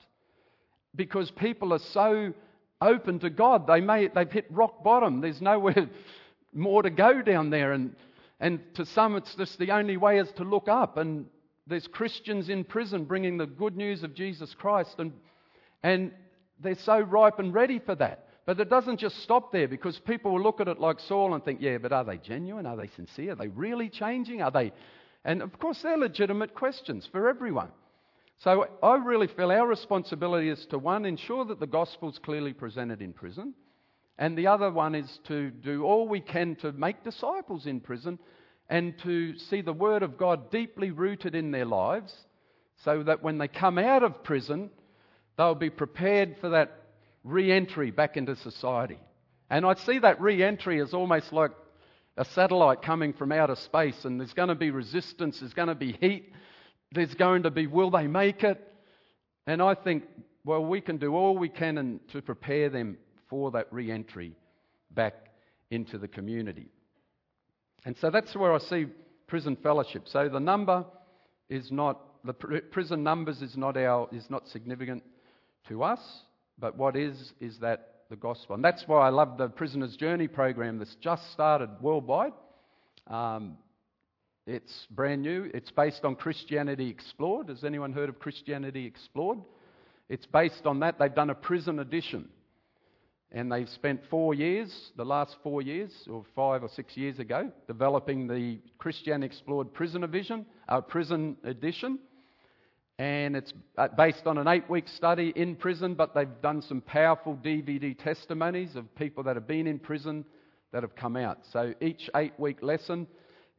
because 0.95 1.31
people 1.31 1.73
are 1.73 1.81
so 1.81 2.33
open 2.81 3.19
to 3.21 3.31
God. 3.31 3.67
They 3.67 3.81
may, 3.81 4.09
they've 4.09 4.31
hit 4.31 4.47
rock 4.51 4.83
bottom. 4.83 5.21
There's 5.21 5.41
nowhere 5.41 5.89
more 6.55 6.83
to 6.83 6.91
go 6.91 7.21
down 7.21 7.51
there. 7.51 7.73
And, 7.73 7.95
and 8.41 8.61
to 8.75 8.87
some, 8.87 9.17
it's 9.17 9.35
just 9.35 9.59
the 9.59 9.73
only 9.73 9.97
way 9.97 10.19
is 10.19 10.31
to 10.37 10.45
look 10.45 10.69
up. 10.69 10.97
And 10.97 11.27
there's 11.67 11.87
Christians 11.87 12.49
in 12.49 12.65
prison 12.65 13.05
bringing 13.05 13.37
the 13.37 13.47
good 13.47 13.77
news 13.77 14.03
of 14.03 14.15
Jesus 14.15 14.55
Christ. 14.55 14.95
And, 14.99 15.13
and 15.83 16.13
they're 16.61 16.75
so 16.75 16.99
ripe 17.01 17.39
and 17.39 17.53
ready 17.53 17.81
for 17.81 17.95
that. 17.97 18.28
But 18.49 18.61
it 18.61 18.71
doesn't 18.71 18.99
just 18.99 19.23
stop 19.23 19.53
there 19.53 19.69
because 19.69 19.99
people 19.99 20.33
will 20.33 20.41
look 20.41 20.59
at 20.59 20.69
it 20.69 20.81
like 20.81 21.01
Saul 21.01 21.35
and 21.35 21.45
think, 21.45 21.61
yeah, 21.61 21.77
but 21.77 21.93
are 21.93 22.03
they 22.03 22.17
genuine? 22.17 22.65
Are 22.65 22.79
they 22.79 22.87
sincere? 22.97 23.33
Are 23.33 23.37
they 23.37 23.49
really 23.49 23.91
changing? 23.91 24.41
Are 24.41 24.51
they. 24.51 24.73
And 25.23 25.43
of 25.43 25.59
course, 25.59 25.83
they're 25.83 25.99
legitimate 25.99 26.55
questions 26.55 27.07
for 27.13 27.29
everyone. 27.29 27.69
So 28.39 28.67
I 28.83 28.97
really 28.97 29.27
feel 29.27 29.51
our 29.51 29.67
responsibility 29.67 30.49
is 30.49 30.65
to, 30.71 30.79
one, 30.79 31.05
ensure 31.05 31.45
that 31.45 31.61
the 31.61 31.67
gospel's 31.67 32.19
clearly 32.25 32.55
presented 32.55 33.03
in 33.03 33.13
prison. 33.13 33.53
And 34.17 34.35
the 34.35 34.47
other 34.47 34.71
one 34.71 34.95
is 34.95 35.19
to 35.25 35.51
do 35.51 35.85
all 35.85 36.09
we 36.09 36.21
can 36.21 36.57
to 36.63 36.73
make 36.73 37.05
disciples 37.05 37.67
in 37.67 37.81
prison 37.81 38.19
and 38.71 38.99
to 39.03 39.37
see 39.37 39.61
the 39.61 39.75
Word 39.75 40.03
of 40.03 40.17
God 40.17 40.51
deeply 40.51 40.91
rooted 40.91 41.35
in 41.35 41.51
their 41.51 41.67
lives 41.67 42.15
so 42.83 43.03
that 43.03 43.23
when 43.23 43.37
they 43.37 43.49
come 43.49 43.77
out 43.77 44.03
of 44.03 44.25
prison, 44.25 44.71
they'll 45.37 45.55
be 45.55 45.69
prepared 45.69 46.37
for 46.41 46.49
that 46.49 46.78
re 47.29 47.53
entry 47.53 47.91
back 47.91 48.17
into 48.17 48.35
society. 48.37 48.99
And 49.51 49.65
I 49.65 49.75
see 49.75 49.99
that 50.01 50.21
re 50.21 50.43
entry 50.43 50.81
as 50.81 50.95
almost 50.95 51.33
like 51.33 51.53
a 52.17 52.25
satellite 52.25 52.83
coming 52.83 53.13
from 53.13 53.31
outer 53.33 53.55
space, 53.55 54.05
and 54.05 54.19
there's 54.19 54.33
going 54.33 54.49
to 54.49 54.55
be 54.55 54.71
resistance, 54.71 55.41
there's 55.41 55.55
going 55.55 55.69
to 55.69 55.75
be 55.75 55.93
heat, 55.93 56.33
there's 56.93 57.15
going 57.15 57.45
to 57.45 57.51
be 57.51 57.67
will 57.67 57.91
they 57.91 58.07
make 58.07 58.43
it? 58.43 58.61
And 59.47 59.63
I 59.63 59.75
think, 59.75 60.05
well, 60.45 60.65
we 60.65 60.81
can 60.81 60.97
do 60.97 61.15
all 61.15 61.39
we 61.39 61.49
can 61.49 61.79
in, 61.79 62.01
to 62.13 62.21
prepare 62.21 62.71
them 62.71 62.99
for 63.29 63.51
that 63.53 63.67
re 63.71 63.91
entry 63.91 64.35
back 64.91 65.15
into 65.71 65.99
the 65.99 66.09
community. 66.09 66.69
And 67.85 67.97
so 67.99 68.11
that's 68.11 68.35
where 68.35 68.53
I 68.53 68.59
see 68.59 68.87
prison 69.27 69.57
fellowship. 69.63 70.09
So 70.09 70.29
the 70.29 70.41
number 70.41 70.85
is 71.49 71.71
not, 71.71 72.01
the 72.25 72.33
prison 72.33 73.03
numbers 73.03 73.43
is 73.43 73.57
not, 73.57 73.77
our, 73.77 74.09
is 74.13 74.29
not 74.29 74.49
significant 74.49 75.03
to 75.69 75.83
us. 75.83 76.01
But 76.59 76.77
what 76.77 76.97
is, 76.97 77.33
is 77.41 77.59
that 77.61 77.99
the 78.11 78.17
gospel. 78.17 78.55
And 78.55 78.65
that's 78.65 78.85
why 78.87 79.07
I 79.07 79.11
love 79.11 79.37
the 79.37 79.49
Prisoner's 79.49 79.97
Journey 79.97 80.29
program 80.29 80.79
that's 80.79 80.97
just 81.01 81.31
started 81.33 81.71
worldwide. 81.81 82.33
Um, 83.07 83.59
it's 84.47 84.87
brand 84.91 85.23
new. 85.23 85.51
It's 85.53 85.71
based 85.71 86.05
on 86.05 86.17
Christianity 86.17 86.89
Explored. 86.89 87.51
Has 87.51 87.65
anyone 87.65 87.93
heard 87.93 88.09
of 88.09 88.19
Christianity 88.19 88.87
Explored? 88.87 89.39
It's 90.09 90.25
based 90.27 90.65
on 90.65 90.81
that. 90.81 90.99
They've 90.99 91.15
done 91.15 91.31
a 91.31 91.35
prison 91.35 91.81
edition. 91.81 92.29
And 93.31 93.53
they've 93.53 93.69
spent 93.69 94.01
four 94.09 94.33
years, 94.33 94.75
the 94.97 95.05
last 95.05 95.37
four 95.43 95.61
years, 95.61 95.93
or 96.11 96.25
five 96.35 96.63
or 96.63 96.71
six 96.75 96.97
years 96.97 97.19
ago, 97.19 97.53
developing 97.67 98.27
the 98.27 98.59
Christianity 98.79 99.27
Explored 99.27 99.75
Prison 99.75 100.03
Edition, 100.03 100.47
uh, 100.67 100.81
Prison 100.81 101.37
Edition 101.45 101.99
and 102.99 103.37
it's 103.37 103.53
uh, 103.77 103.89
based 103.97 104.27
on 104.27 104.39
an 104.39 104.49
eight 104.49 104.69
week 104.69 104.89
study 104.89 105.33
in 105.37 105.55
prison, 105.55 105.95
but 105.95 106.15
they've 106.15 106.41
done 106.43 106.61
some 106.63 106.81
powerful 106.81 107.37
DVD 107.37 107.97
testimonies 107.97 108.75
of 108.75 108.93
people 108.97 109.23
that 109.25 109.37
have 109.37 109.47
been 109.47 109.67
in 109.69 109.79
prison 109.79 110.25
that 110.73 110.83
have 110.83 110.97
come 110.97 111.17
out. 111.17 111.39
So 111.53 111.75
each 111.81 112.11
eight 112.17 112.33
week 112.39 112.63
lesson, 112.63 113.07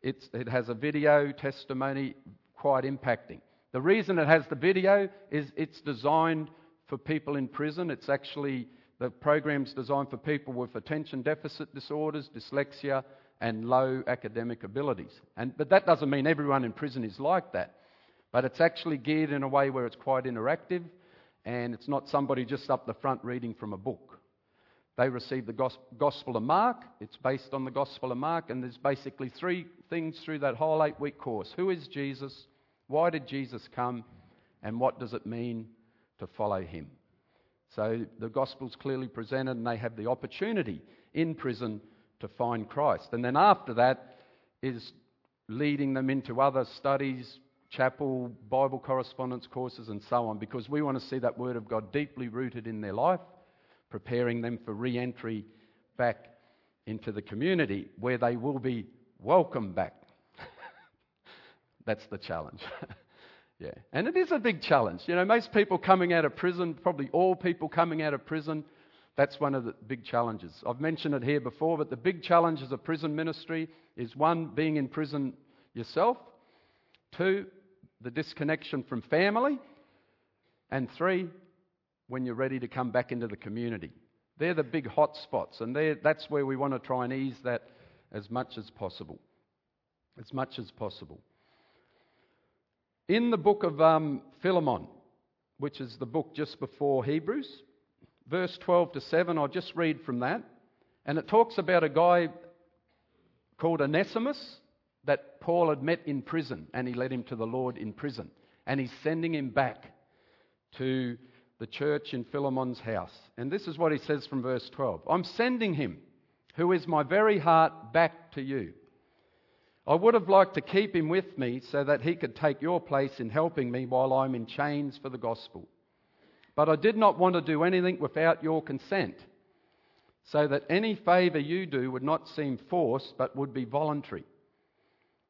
it 0.02 0.47
has 0.49 0.69
a 0.69 0.73
video 0.73 1.32
testimony 1.32 2.15
quite 2.56 2.84
impacting. 2.84 3.39
The 3.71 3.82
reason 3.82 4.19
it 4.19 4.28
has 4.28 4.43
the 4.49 4.56
video 4.56 5.08
is 5.32 5.52
it's 5.56 5.80
designed 5.82 6.49
for 6.88 6.97
people 6.97 7.36
in 7.36 7.47
prison. 7.47 7.91
It's 7.91 8.10
actually, 8.10 8.67
the 8.99 9.10
program's 9.10 9.73
designed 9.73 10.10
for 10.10 10.17
people 10.17 10.54
with 10.54 10.75
attention 10.75 11.21
deficit 11.21 11.73
disorders, 11.73 12.30
dyslexia, 12.36 13.04
and 13.41 13.69
low 13.69 14.04
academic 14.08 14.63
abilities. 14.63 15.21
And, 15.38 15.56
but 15.56 15.69
that 15.69 15.86
doesn't 15.86 16.10
mean 16.10 16.28
everyone 16.28 16.65
in 16.65 16.73
prison 16.73 17.04
is 17.06 17.19
like 17.19 17.54
that. 17.54 17.75
But 18.32 18.46
it's 18.46 18.62
actually 18.62 18.98
geared 18.98 19.32
in 19.32 19.44
a 19.44 19.48
way 19.48 19.70
where 19.70 19.86
it's 19.86 19.96
quite 19.96 20.26
interactive 20.26 20.84
and 21.46 21.74
it's 21.74 21.88
not 21.88 22.10
somebody 22.10 22.46
just 22.46 22.70
up 22.70 22.86
the 22.86 22.94
front 22.94 23.24
reading 23.24 23.54
from 23.54 23.74
a 23.74 23.78
book. 23.78 24.20
They 24.98 25.08
receive 25.08 25.46
the 25.46 25.72
Gospel 25.98 26.36
of 26.36 26.44
Mark. 26.44 26.84
It's 27.00 27.15
based 27.15 27.54
on 27.54 27.63
the 27.63 27.72
Gospel 27.72 28.12
of 28.12 28.18
Mark, 28.18 28.50
and 28.50 28.62
there's 28.62 28.76
basically 28.76 29.30
three 29.30 29.65
things 29.89 30.20
through 30.26 30.39
that 30.39 30.56
whole 30.56 30.84
eight 30.84 31.00
week 31.00 31.18
course 31.18 31.54
Who 31.56 31.70
is 31.70 31.88
Jesus? 31.88 32.48
Why 32.88 33.10
did 33.10 33.26
Jesus 33.26 33.68
come? 33.74 34.04
And 34.62 34.78
what 34.78 35.00
does 35.00 35.13
it 35.13 35.26
mean 35.26 35.68
to 36.20 36.28
follow 36.28 36.62
him? 36.62 36.88
So 37.76 38.06
the 38.20 38.28
Gospel's 38.28 38.76
clearly 38.76 39.08
presented, 39.08 39.56
and 39.56 39.65
they 39.65 39.78
have 39.78 39.96
the 39.96 40.08
opportunity 40.08 40.82
in 41.13 41.34
prison 41.34 41.80
to 42.20 42.28
find 42.28 42.68
Christ. 42.68 43.10
And 43.13 43.24
then 43.24 43.38
after 43.38 43.74
that 43.76 44.18
is 44.62 44.92
leading 45.48 45.94
them 45.94 46.10
into 46.10 46.42
other 46.42 46.65
studies, 46.76 47.39
chapel, 47.70 48.32
Bible 48.50 48.80
correspondence 48.80 49.48
courses, 49.48 49.90
and 49.90 50.02
so 50.10 50.28
on, 50.28 50.38
because 50.38 50.70
we 50.70 50.82
want 50.82 51.00
to 51.00 51.08
see 51.08 51.20
that 51.20 51.38
Word 51.38 51.56
of 51.56 51.68
God 51.68 51.92
deeply 51.92 52.28
rooted 52.28 52.68
in 52.68 52.82
their 52.82 52.94
life, 52.94 53.20
preparing 53.90 54.42
them 54.42 54.60
for 54.66 54.74
re 54.74 54.98
entry 54.98 55.46
back 55.98 56.28
into 56.86 57.12
the 57.12 57.22
community 57.22 57.90
where 58.00 58.18
they 58.18 58.36
will 58.36 58.60
be 58.60 58.86
welcome 59.20 59.74
back. 59.74 59.94
That's 61.86 62.06
the 62.08 62.18
challenge. 62.18 62.62
yeah. 63.60 63.72
And 63.94 64.08
it 64.08 64.18
is 64.18 64.32
a 64.32 64.40
big 64.40 64.62
challenge. 64.62 65.02
You 65.06 65.16
know, 65.16 65.26
most 65.26 65.52
people 65.52 65.78
coming 65.78 66.14
out 66.14 66.26
of 66.26 66.36
prison, 66.36 66.74
probably 66.74 67.10
all 67.12 67.36
people 67.36 67.70
coming 67.70 68.02
out 68.02 68.14
of 68.14 68.26
prison, 68.26 68.64
that's 69.20 69.38
one 69.38 69.54
of 69.54 69.66
the 69.66 69.76
big 69.86 70.06
challenges. 70.06 70.54
I've 70.66 70.80
mentioned 70.80 71.14
it 71.14 71.24
here 71.24 71.42
before, 71.42 71.78
but 71.78 71.90
the 71.90 71.98
big 71.98 72.24
challenges 72.24 72.72
of 72.72 72.82
prison 72.86 73.14
ministry 73.14 73.68
is 73.98 74.16
one, 74.16 74.48
being 74.56 74.78
in 74.78 74.88
prison 74.88 75.34
yourself, 75.74 76.16
two, 77.18 77.46
the 78.02 78.12
disconnection 78.12 78.84
from 78.84 79.02
family, 79.02 79.60
and 80.72 80.90
three, 80.92 81.28
when 82.08 82.26
you're 82.26 82.36
ready 82.36 82.60
to 82.60 82.68
come 82.68 82.92
back 82.92 83.12
into 83.12 83.28
the 83.28 83.38
community. 83.38 83.92
They're 84.38 84.54
the 84.54 84.64
big 84.64 84.88
hot 84.88 85.18
spots, 85.18 85.62
and 85.62 85.76
that's 86.02 86.30
where 86.30 86.46
we 86.46 86.56
want 86.56 86.74
to 86.74 86.80
try 86.80 87.04
and 87.04 87.14
ease 87.14 87.36
that 87.44 87.64
as 88.12 88.30
much 88.30 88.58
as 88.58 88.70
possible. 88.70 89.20
As 90.20 90.34
much 90.34 90.60
as 90.60 90.72
possible. 90.72 91.20
In 93.08 93.32
the 93.32 93.38
book 93.38 93.64
of 93.64 93.82
um, 93.82 94.22
Philemon, 94.42 94.88
which 95.58 95.82
is 95.82 95.98
the 96.00 96.06
book 96.06 96.34
just 96.36 96.60
before 96.60 97.04
Hebrews, 97.04 97.50
verse 98.30 98.58
12 98.64 98.94
to 98.94 99.02
7, 99.02 99.38
I'll 99.38 99.48
just 99.48 99.76
read 99.76 100.02
from 100.02 100.20
that. 100.20 100.44
And 101.06 101.18
it 101.18 101.28
talks 101.28 101.58
about 101.58 101.84
a 101.84 101.90
guy 101.90 102.30
called 103.58 103.82
Onesimus 103.82 104.58
that 105.10 105.41
Paul 105.41 105.69
had 105.69 105.82
met 105.82 106.02
in 106.06 106.22
prison, 106.22 106.67
and 106.72 106.88
he 106.88 106.93
led 106.93 107.12
him 107.12 107.24
to 107.24 107.36
the 107.36 107.48
Lord 107.48 107.80
in 107.80 107.93
prison. 107.93 108.30
And 108.67 108.80
he's 108.80 108.93
sending 109.02 109.34
him 109.34 109.50
back 109.50 109.91
to 110.78 111.17
the 111.58 111.65
church 111.65 112.13
in 112.13 112.24
Philemon's 112.26 112.80
house. 112.80 113.17
And 113.36 113.52
this 113.52 113.67
is 113.67 113.76
what 113.76 113.91
he 113.91 113.98
says 113.98 114.28
from 114.28 114.43
verse 114.43 114.69
12 114.69 115.02
I'm 115.10 115.24
sending 115.24 115.74
him, 115.74 115.98
who 116.54 116.74
is 116.74 116.86
my 116.86 117.02
very 117.02 117.39
heart, 117.39 117.91
back 117.91 118.34
to 118.34 118.41
you. 118.43 118.74
I 119.88 119.95
would 119.95 120.13
have 120.13 120.30
liked 120.30 120.54
to 120.54 120.62
keep 120.62 120.95
him 120.95 121.10
with 121.10 121.39
me 121.39 121.63
so 121.72 121.84
that 121.86 122.04
he 122.04 122.15
could 122.15 122.36
take 122.36 122.62
your 122.62 122.80
place 122.80 123.19
in 123.19 123.32
helping 123.32 123.72
me 123.72 123.88
while 123.88 124.13
I'm 124.13 124.36
in 124.36 124.45
chains 124.45 125.00
for 125.02 125.10
the 125.10 125.17
gospel. 125.17 125.67
But 126.56 126.69
I 126.69 126.76
did 126.76 126.95
not 126.95 127.17
want 127.17 127.34
to 127.34 127.41
do 127.41 127.63
anything 127.63 128.00
without 128.00 128.43
your 128.43 128.62
consent, 128.62 129.15
so 130.26 130.48
that 130.50 130.65
any 130.69 130.93
favour 130.93 131.39
you 131.39 131.65
do 131.65 131.89
would 131.89 132.04
not 132.04 132.28
seem 132.28 132.60
forced 132.69 133.15
but 133.17 133.36
would 133.36 133.56
be 133.56 133.65
voluntary. 133.65 134.24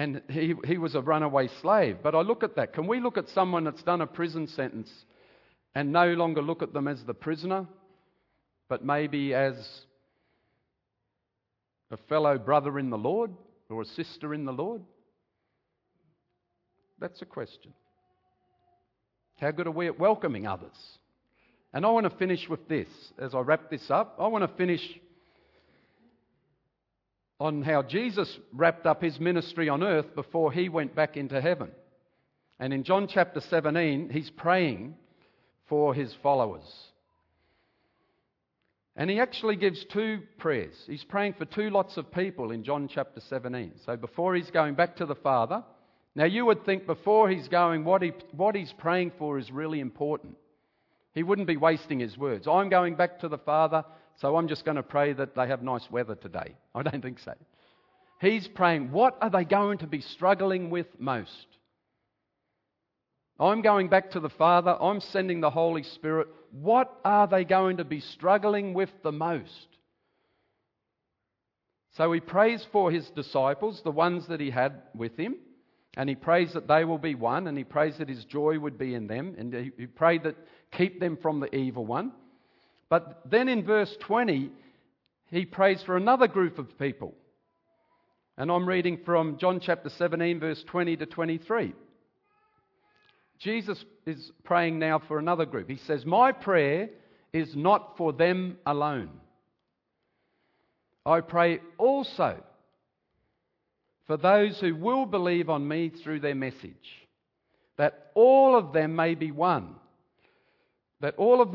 And 0.00 0.22
he, 0.30 0.54
he 0.64 0.78
was 0.78 0.94
a 0.94 1.02
runaway 1.02 1.50
slave. 1.60 1.98
But 2.02 2.14
I 2.14 2.22
look 2.22 2.42
at 2.42 2.56
that. 2.56 2.72
Can 2.72 2.86
we 2.86 3.00
look 3.00 3.18
at 3.18 3.28
someone 3.28 3.64
that's 3.64 3.82
done 3.82 4.00
a 4.00 4.06
prison 4.06 4.46
sentence 4.46 4.90
and 5.74 5.92
no 5.92 6.14
longer 6.14 6.40
look 6.40 6.62
at 6.62 6.72
them 6.72 6.88
as 6.88 7.04
the 7.04 7.12
prisoner, 7.12 7.66
but 8.66 8.82
maybe 8.82 9.34
as 9.34 9.56
a 11.90 11.98
fellow 12.08 12.38
brother 12.38 12.78
in 12.78 12.88
the 12.88 12.96
Lord 12.96 13.30
or 13.68 13.82
a 13.82 13.84
sister 13.84 14.32
in 14.32 14.46
the 14.46 14.54
Lord? 14.54 14.80
That's 16.98 17.20
a 17.20 17.26
question. 17.26 17.74
How 19.36 19.50
good 19.50 19.66
are 19.66 19.70
we 19.70 19.86
at 19.86 19.98
welcoming 19.98 20.46
others? 20.46 20.98
And 21.74 21.84
I 21.84 21.90
want 21.90 22.10
to 22.10 22.16
finish 22.16 22.48
with 22.48 22.66
this. 22.68 22.88
As 23.18 23.34
I 23.34 23.40
wrap 23.40 23.68
this 23.68 23.90
up, 23.90 24.16
I 24.18 24.28
want 24.28 24.50
to 24.50 24.56
finish 24.56 24.80
on 27.40 27.62
how 27.62 27.82
Jesus 27.82 28.38
wrapped 28.52 28.86
up 28.86 29.02
his 29.02 29.18
ministry 29.18 29.68
on 29.68 29.82
earth 29.82 30.14
before 30.14 30.52
he 30.52 30.68
went 30.68 30.94
back 30.94 31.16
into 31.16 31.40
heaven. 31.40 31.70
And 32.58 32.74
in 32.74 32.84
John 32.84 33.08
chapter 33.08 33.40
17, 33.40 34.10
he's 34.10 34.30
praying 34.30 34.94
for 35.66 35.94
his 35.94 36.14
followers. 36.22 36.68
And 38.94 39.08
he 39.08 39.18
actually 39.18 39.56
gives 39.56 39.82
two 39.90 40.20
prayers. 40.38 40.74
He's 40.86 41.04
praying 41.04 41.34
for 41.38 41.46
two 41.46 41.70
lots 41.70 41.96
of 41.96 42.12
people 42.12 42.50
in 42.50 42.62
John 42.62 42.86
chapter 42.92 43.20
17. 43.30 43.72
So 43.86 43.96
before 43.96 44.34
he's 44.34 44.50
going 44.50 44.74
back 44.74 44.96
to 44.96 45.06
the 45.06 45.14
Father, 45.14 45.64
now 46.14 46.26
you 46.26 46.44
would 46.44 46.66
think 46.66 46.86
before 46.86 47.30
he's 47.30 47.48
going, 47.48 47.84
what, 47.84 48.02
he, 48.02 48.12
what 48.32 48.54
he's 48.54 48.74
praying 48.76 49.12
for 49.18 49.38
is 49.38 49.50
really 49.50 49.80
important. 49.80 50.36
He 51.14 51.22
wouldn't 51.22 51.48
be 51.48 51.56
wasting 51.56 52.00
his 52.00 52.18
words. 52.18 52.46
I'm 52.46 52.68
going 52.68 52.96
back 52.96 53.20
to 53.20 53.28
the 53.28 53.38
Father, 53.38 53.84
so 54.20 54.36
I'm 54.36 54.48
just 54.48 54.64
going 54.64 54.76
to 54.76 54.82
pray 54.82 55.12
that 55.14 55.34
they 55.34 55.46
have 55.46 55.62
nice 55.62 55.90
weather 55.90 56.14
today. 56.14 56.54
I 56.74 56.82
don't 56.82 57.02
think 57.02 57.18
so. 57.20 57.34
He's 58.20 58.46
praying, 58.48 58.92
what 58.92 59.16
are 59.22 59.30
they 59.30 59.44
going 59.44 59.78
to 59.78 59.86
be 59.86 60.02
struggling 60.02 60.68
with 60.68 60.86
most? 60.98 61.46
I'm 63.38 63.62
going 63.62 63.88
back 63.88 64.10
to 64.10 64.20
the 64.20 64.28
Father. 64.28 64.76
I'm 64.78 65.00
sending 65.00 65.40
the 65.40 65.48
Holy 65.48 65.82
Spirit. 65.82 66.28
What 66.52 66.94
are 67.02 67.26
they 67.26 67.44
going 67.44 67.78
to 67.78 67.84
be 67.84 68.00
struggling 68.00 68.74
with 68.74 68.90
the 69.02 69.12
most? 69.12 69.68
So 71.96 72.12
he 72.12 72.20
prays 72.20 72.64
for 72.70 72.90
his 72.90 73.08
disciples, 73.10 73.80
the 73.82 73.90
ones 73.90 74.26
that 74.28 74.40
he 74.40 74.50
had 74.50 74.82
with 74.94 75.16
him, 75.16 75.36
and 75.96 76.08
he 76.08 76.14
prays 76.14 76.52
that 76.52 76.68
they 76.68 76.84
will 76.84 76.98
be 76.98 77.14
one, 77.14 77.46
and 77.46 77.56
he 77.56 77.64
prays 77.64 77.96
that 77.98 78.10
his 78.10 78.24
joy 78.26 78.58
would 78.58 78.76
be 78.76 78.94
in 78.94 79.06
them, 79.06 79.34
and 79.38 79.72
he, 79.76 79.86
prayed 79.86 80.24
that 80.24 80.36
keep 80.76 81.00
them 81.00 81.16
from 81.20 81.40
the 81.40 81.52
evil 81.56 81.86
one. 81.86 82.12
But 82.90 83.22
then 83.24 83.48
in 83.48 83.64
verse 83.64 83.96
20, 84.00 84.50
he 85.30 85.46
prays 85.46 85.82
for 85.86 85.96
another 85.96 86.26
group 86.28 86.58
of 86.58 86.78
people. 86.78 87.14
And 88.36 88.50
I'm 88.50 88.68
reading 88.68 88.98
from 89.04 89.38
John 89.38 89.60
chapter 89.60 89.88
17, 89.88 90.40
verse 90.40 90.62
20 90.66 90.96
to 90.96 91.06
23. 91.06 91.72
Jesus 93.38 93.82
is 94.06 94.32
praying 94.44 94.78
now 94.78 95.00
for 95.06 95.18
another 95.18 95.46
group. 95.46 95.70
He 95.70 95.78
says, 95.86 96.04
My 96.04 96.32
prayer 96.32 96.90
is 97.32 97.54
not 97.54 97.96
for 97.96 98.12
them 98.12 98.58
alone. 98.66 99.10
I 101.06 101.20
pray 101.20 101.60
also 101.78 102.42
for 104.06 104.16
those 104.16 104.58
who 104.60 104.74
will 104.74 105.06
believe 105.06 105.48
on 105.48 105.66
me 105.66 105.90
through 105.90 106.20
their 106.20 106.34
message, 106.34 106.74
that 107.78 108.10
all 108.14 108.56
of 108.56 108.72
them 108.72 108.96
may 108.96 109.14
be 109.14 109.30
one. 109.30 109.76
That 111.00 111.14
all 111.16 111.40
of, 111.40 111.54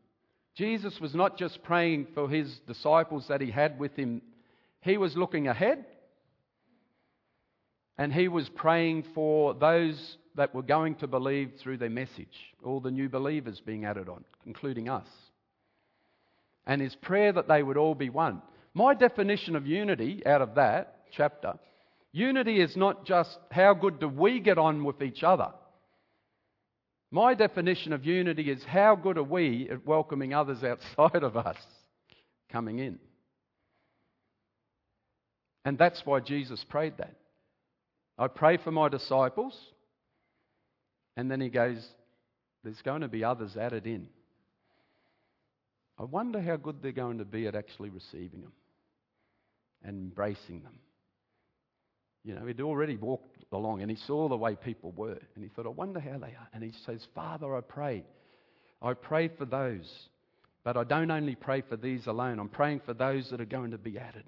Jesus 0.55 0.99
was 0.99 1.15
not 1.15 1.37
just 1.37 1.63
praying 1.63 2.07
for 2.13 2.29
his 2.29 2.59
disciples 2.67 3.25
that 3.29 3.41
he 3.41 3.51
had 3.51 3.79
with 3.79 3.95
him, 3.95 4.21
he 4.81 4.97
was 4.97 5.15
looking 5.15 5.47
ahead 5.47 5.85
and 7.97 8.13
he 8.13 8.27
was 8.27 8.49
praying 8.49 9.05
for 9.13 9.53
those 9.53 10.17
that 10.35 10.55
were 10.55 10.63
going 10.63 10.95
to 10.95 11.07
believe 11.07 11.53
through 11.59 11.77
their 11.77 11.89
message, 11.89 12.53
all 12.63 12.79
the 12.79 12.91
new 12.91 13.09
believers 13.09 13.61
being 13.65 13.85
added 13.85 14.09
on, 14.09 14.23
including 14.45 14.89
us. 14.89 15.07
And 16.65 16.81
his 16.81 16.95
prayer 16.95 17.31
that 17.33 17.47
they 17.47 17.63
would 17.63 17.77
all 17.77 17.95
be 17.95 18.09
one. 18.09 18.41
My 18.73 18.93
definition 18.93 19.55
of 19.55 19.67
unity 19.67 20.25
out 20.25 20.41
of 20.41 20.55
that 20.55 21.03
chapter 21.11 21.53
unity 22.13 22.59
is 22.59 22.75
not 22.75 23.05
just 23.05 23.37
how 23.51 23.73
good 23.73 23.99
do 23.99 24.07
we 24.07 24.39
get 24.39 24.57
on 24.57 24.83
with 24.83 25.01
each 25.01 25.23
other. 25.23 25.51
My 27.11 27.33
definition 27.33 27.91
of 27.91 28.05
unity 28.05 28.49
is 28.49 28.63
how 28.63 28.95
good 28.95 29.17
are 29.17 29.23
we 29.23 29.69
at 29.69 29.85
welcoming 29.85 30.33
others 30.33 30.63
outside 30.63 31.23
of 31.23 31.35
us 31.35 31.57
coming 32.49 32.79
in. 32.79 32.99
And 35.65 35.77
that's 35.77 36.01
why 36.05 36.21
Jesus 36.21 36.63
prayed 36.69 36.97
that. 36.97 37.15
I 38.17 38.27
pray 38.27 38.57
for 38.57 38.71
my 38.71 38.87
disciples. 38.87 39.57
And 41.17 41.29
then 41.29 41.41
he 41.41 41.49
goes, 41.49 41.85
There's 42.63 42.81
going 42.81 43.01
to 43.01 43.09
be 43.09 43.23
others 43.23 43.57
added 43.57 43.85
in. 43.85 44.07
I 45.99 46.03
wonder 46.03 46.41
how 46.41 46.55
good 46.55 46.81
they're 46.81 46.93
going 46.93 47.19
to 47.19 47.25
be 47.25 47.45
at 47.45 47.55
actually 47.55 47.89
receiving 47.89 48.41
them 48.41 48.53
and 49.83 49.97
embracing 49.97 50.63
them. 50.63 50.79
You 52.23 52.35
know, 52.35 52.45
he'd 52.45 52.61
already 52.61 52.97
walked 52.97 53.37
along 53.51 53.81
and 53.81 53.89
he 53.89 53.97
saw 53.97 54.29
the 54.29 54.37
way 54.37 54.55
people 54.55 54.91
were. 54.91 55.19
And 55.35 55.43
he 55.43 55.49
thought, 55.49 55.65
I 55.65 55.69
wonder 55.69 55.99
how 55.99 56.17
they 56.19 56.27
are. 56.27 56.47
And 56.53 56.63
he 56.63 56.71
says, 56.85 57.05
Father, 57.15 57.55
I 57.55 57.61
pray. 57.61 58.03
I 58.81 58.93
pray 58.93 59.27
for 59.27 59.45
those. 59.45 60.09
But 60.63 60.77
I 60.77 60.83
don't 60.83 61.11
only 61.11 61.35
pray 61.35 61.61
for 61.61 61.75
these 61.75 62.05
alone, 62.05 62.39
I'm 62.39 62.49
praying 62.49 62.81
for 62.85 62.93
those 62.93 63.29
that 63.31 63.41
are 63.41 63.45
going 63.45 63.71
to 63.71 63.77
be 63.77 63.97
added. 63.97 64.25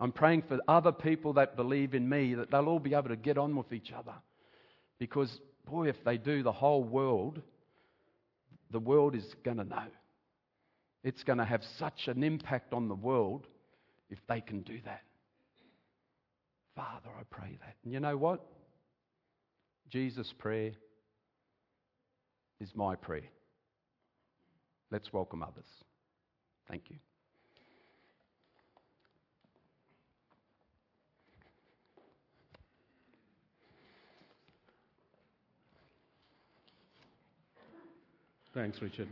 I'm 0.00 0.10
praying 0.10 0.42
for 0.48 0.58
other 0.66 0.90
people 0.90 1.34
that 1.34 1.56
believe 1.56 1.94
in 1.94 2.08
me, 2.08 2.34
that 2.34 2.50
they'll 2.50 2.68
all 2.68 2.80
be 2.80 2.94
able 2.94 3.10
to 3.10 3.16
get 3.16 3.38
on 3.38 3.54
with 3.54 3.72
each 3.72 3.92
other. 3.92 4.14
Because, 4.98 5.38
boy, 5.70 5.88
if 5.88 6.02
they 6.04 6.18
do, 6.18 6.42
the 6.42 6.52
whole 6.52 6.82
world, 6.82 7.40
the 8.72 8.80
world 8.80 9.14
is 9.14 9.24
going 9.44 9.58
to 9.58 9.64
know. 9.64 9.86
It's 11.04 11.22
going 11.22 11.38
to 11.38 11.44
have 11.44 11.62
such 11.78 12.08
an 12.08 12.24
impact 12.24 12.72
on 12.72 12.88
the 12.88 12.94
world 12.94 13.46
if 14.10 14.18
they 14.28 14.40
can 14.40 14.62
do 14.62 14.80
that. 14.84 15.02
Father, 16.74 17.10
I 17.18 17.22
pray 17.30 17.58
that. 17.60 17.76
And 17.84 17.92
you 17.92 18.00
know 18.00 18.16
what? 18.16 18.44
Jesus' 19.90 20.32
prayer 20.36 20.72
is 22.60 22.74
my 22.74 22.96
prayer. 22.96 23.28
Let's 24.90 25.12
welcome 25.12 25.42
others. 25.42 25.66
Thank 26.68 26.84
you. 26.90 26.96
Thanks, 38.54 38.80
Richard. 38.80 39.08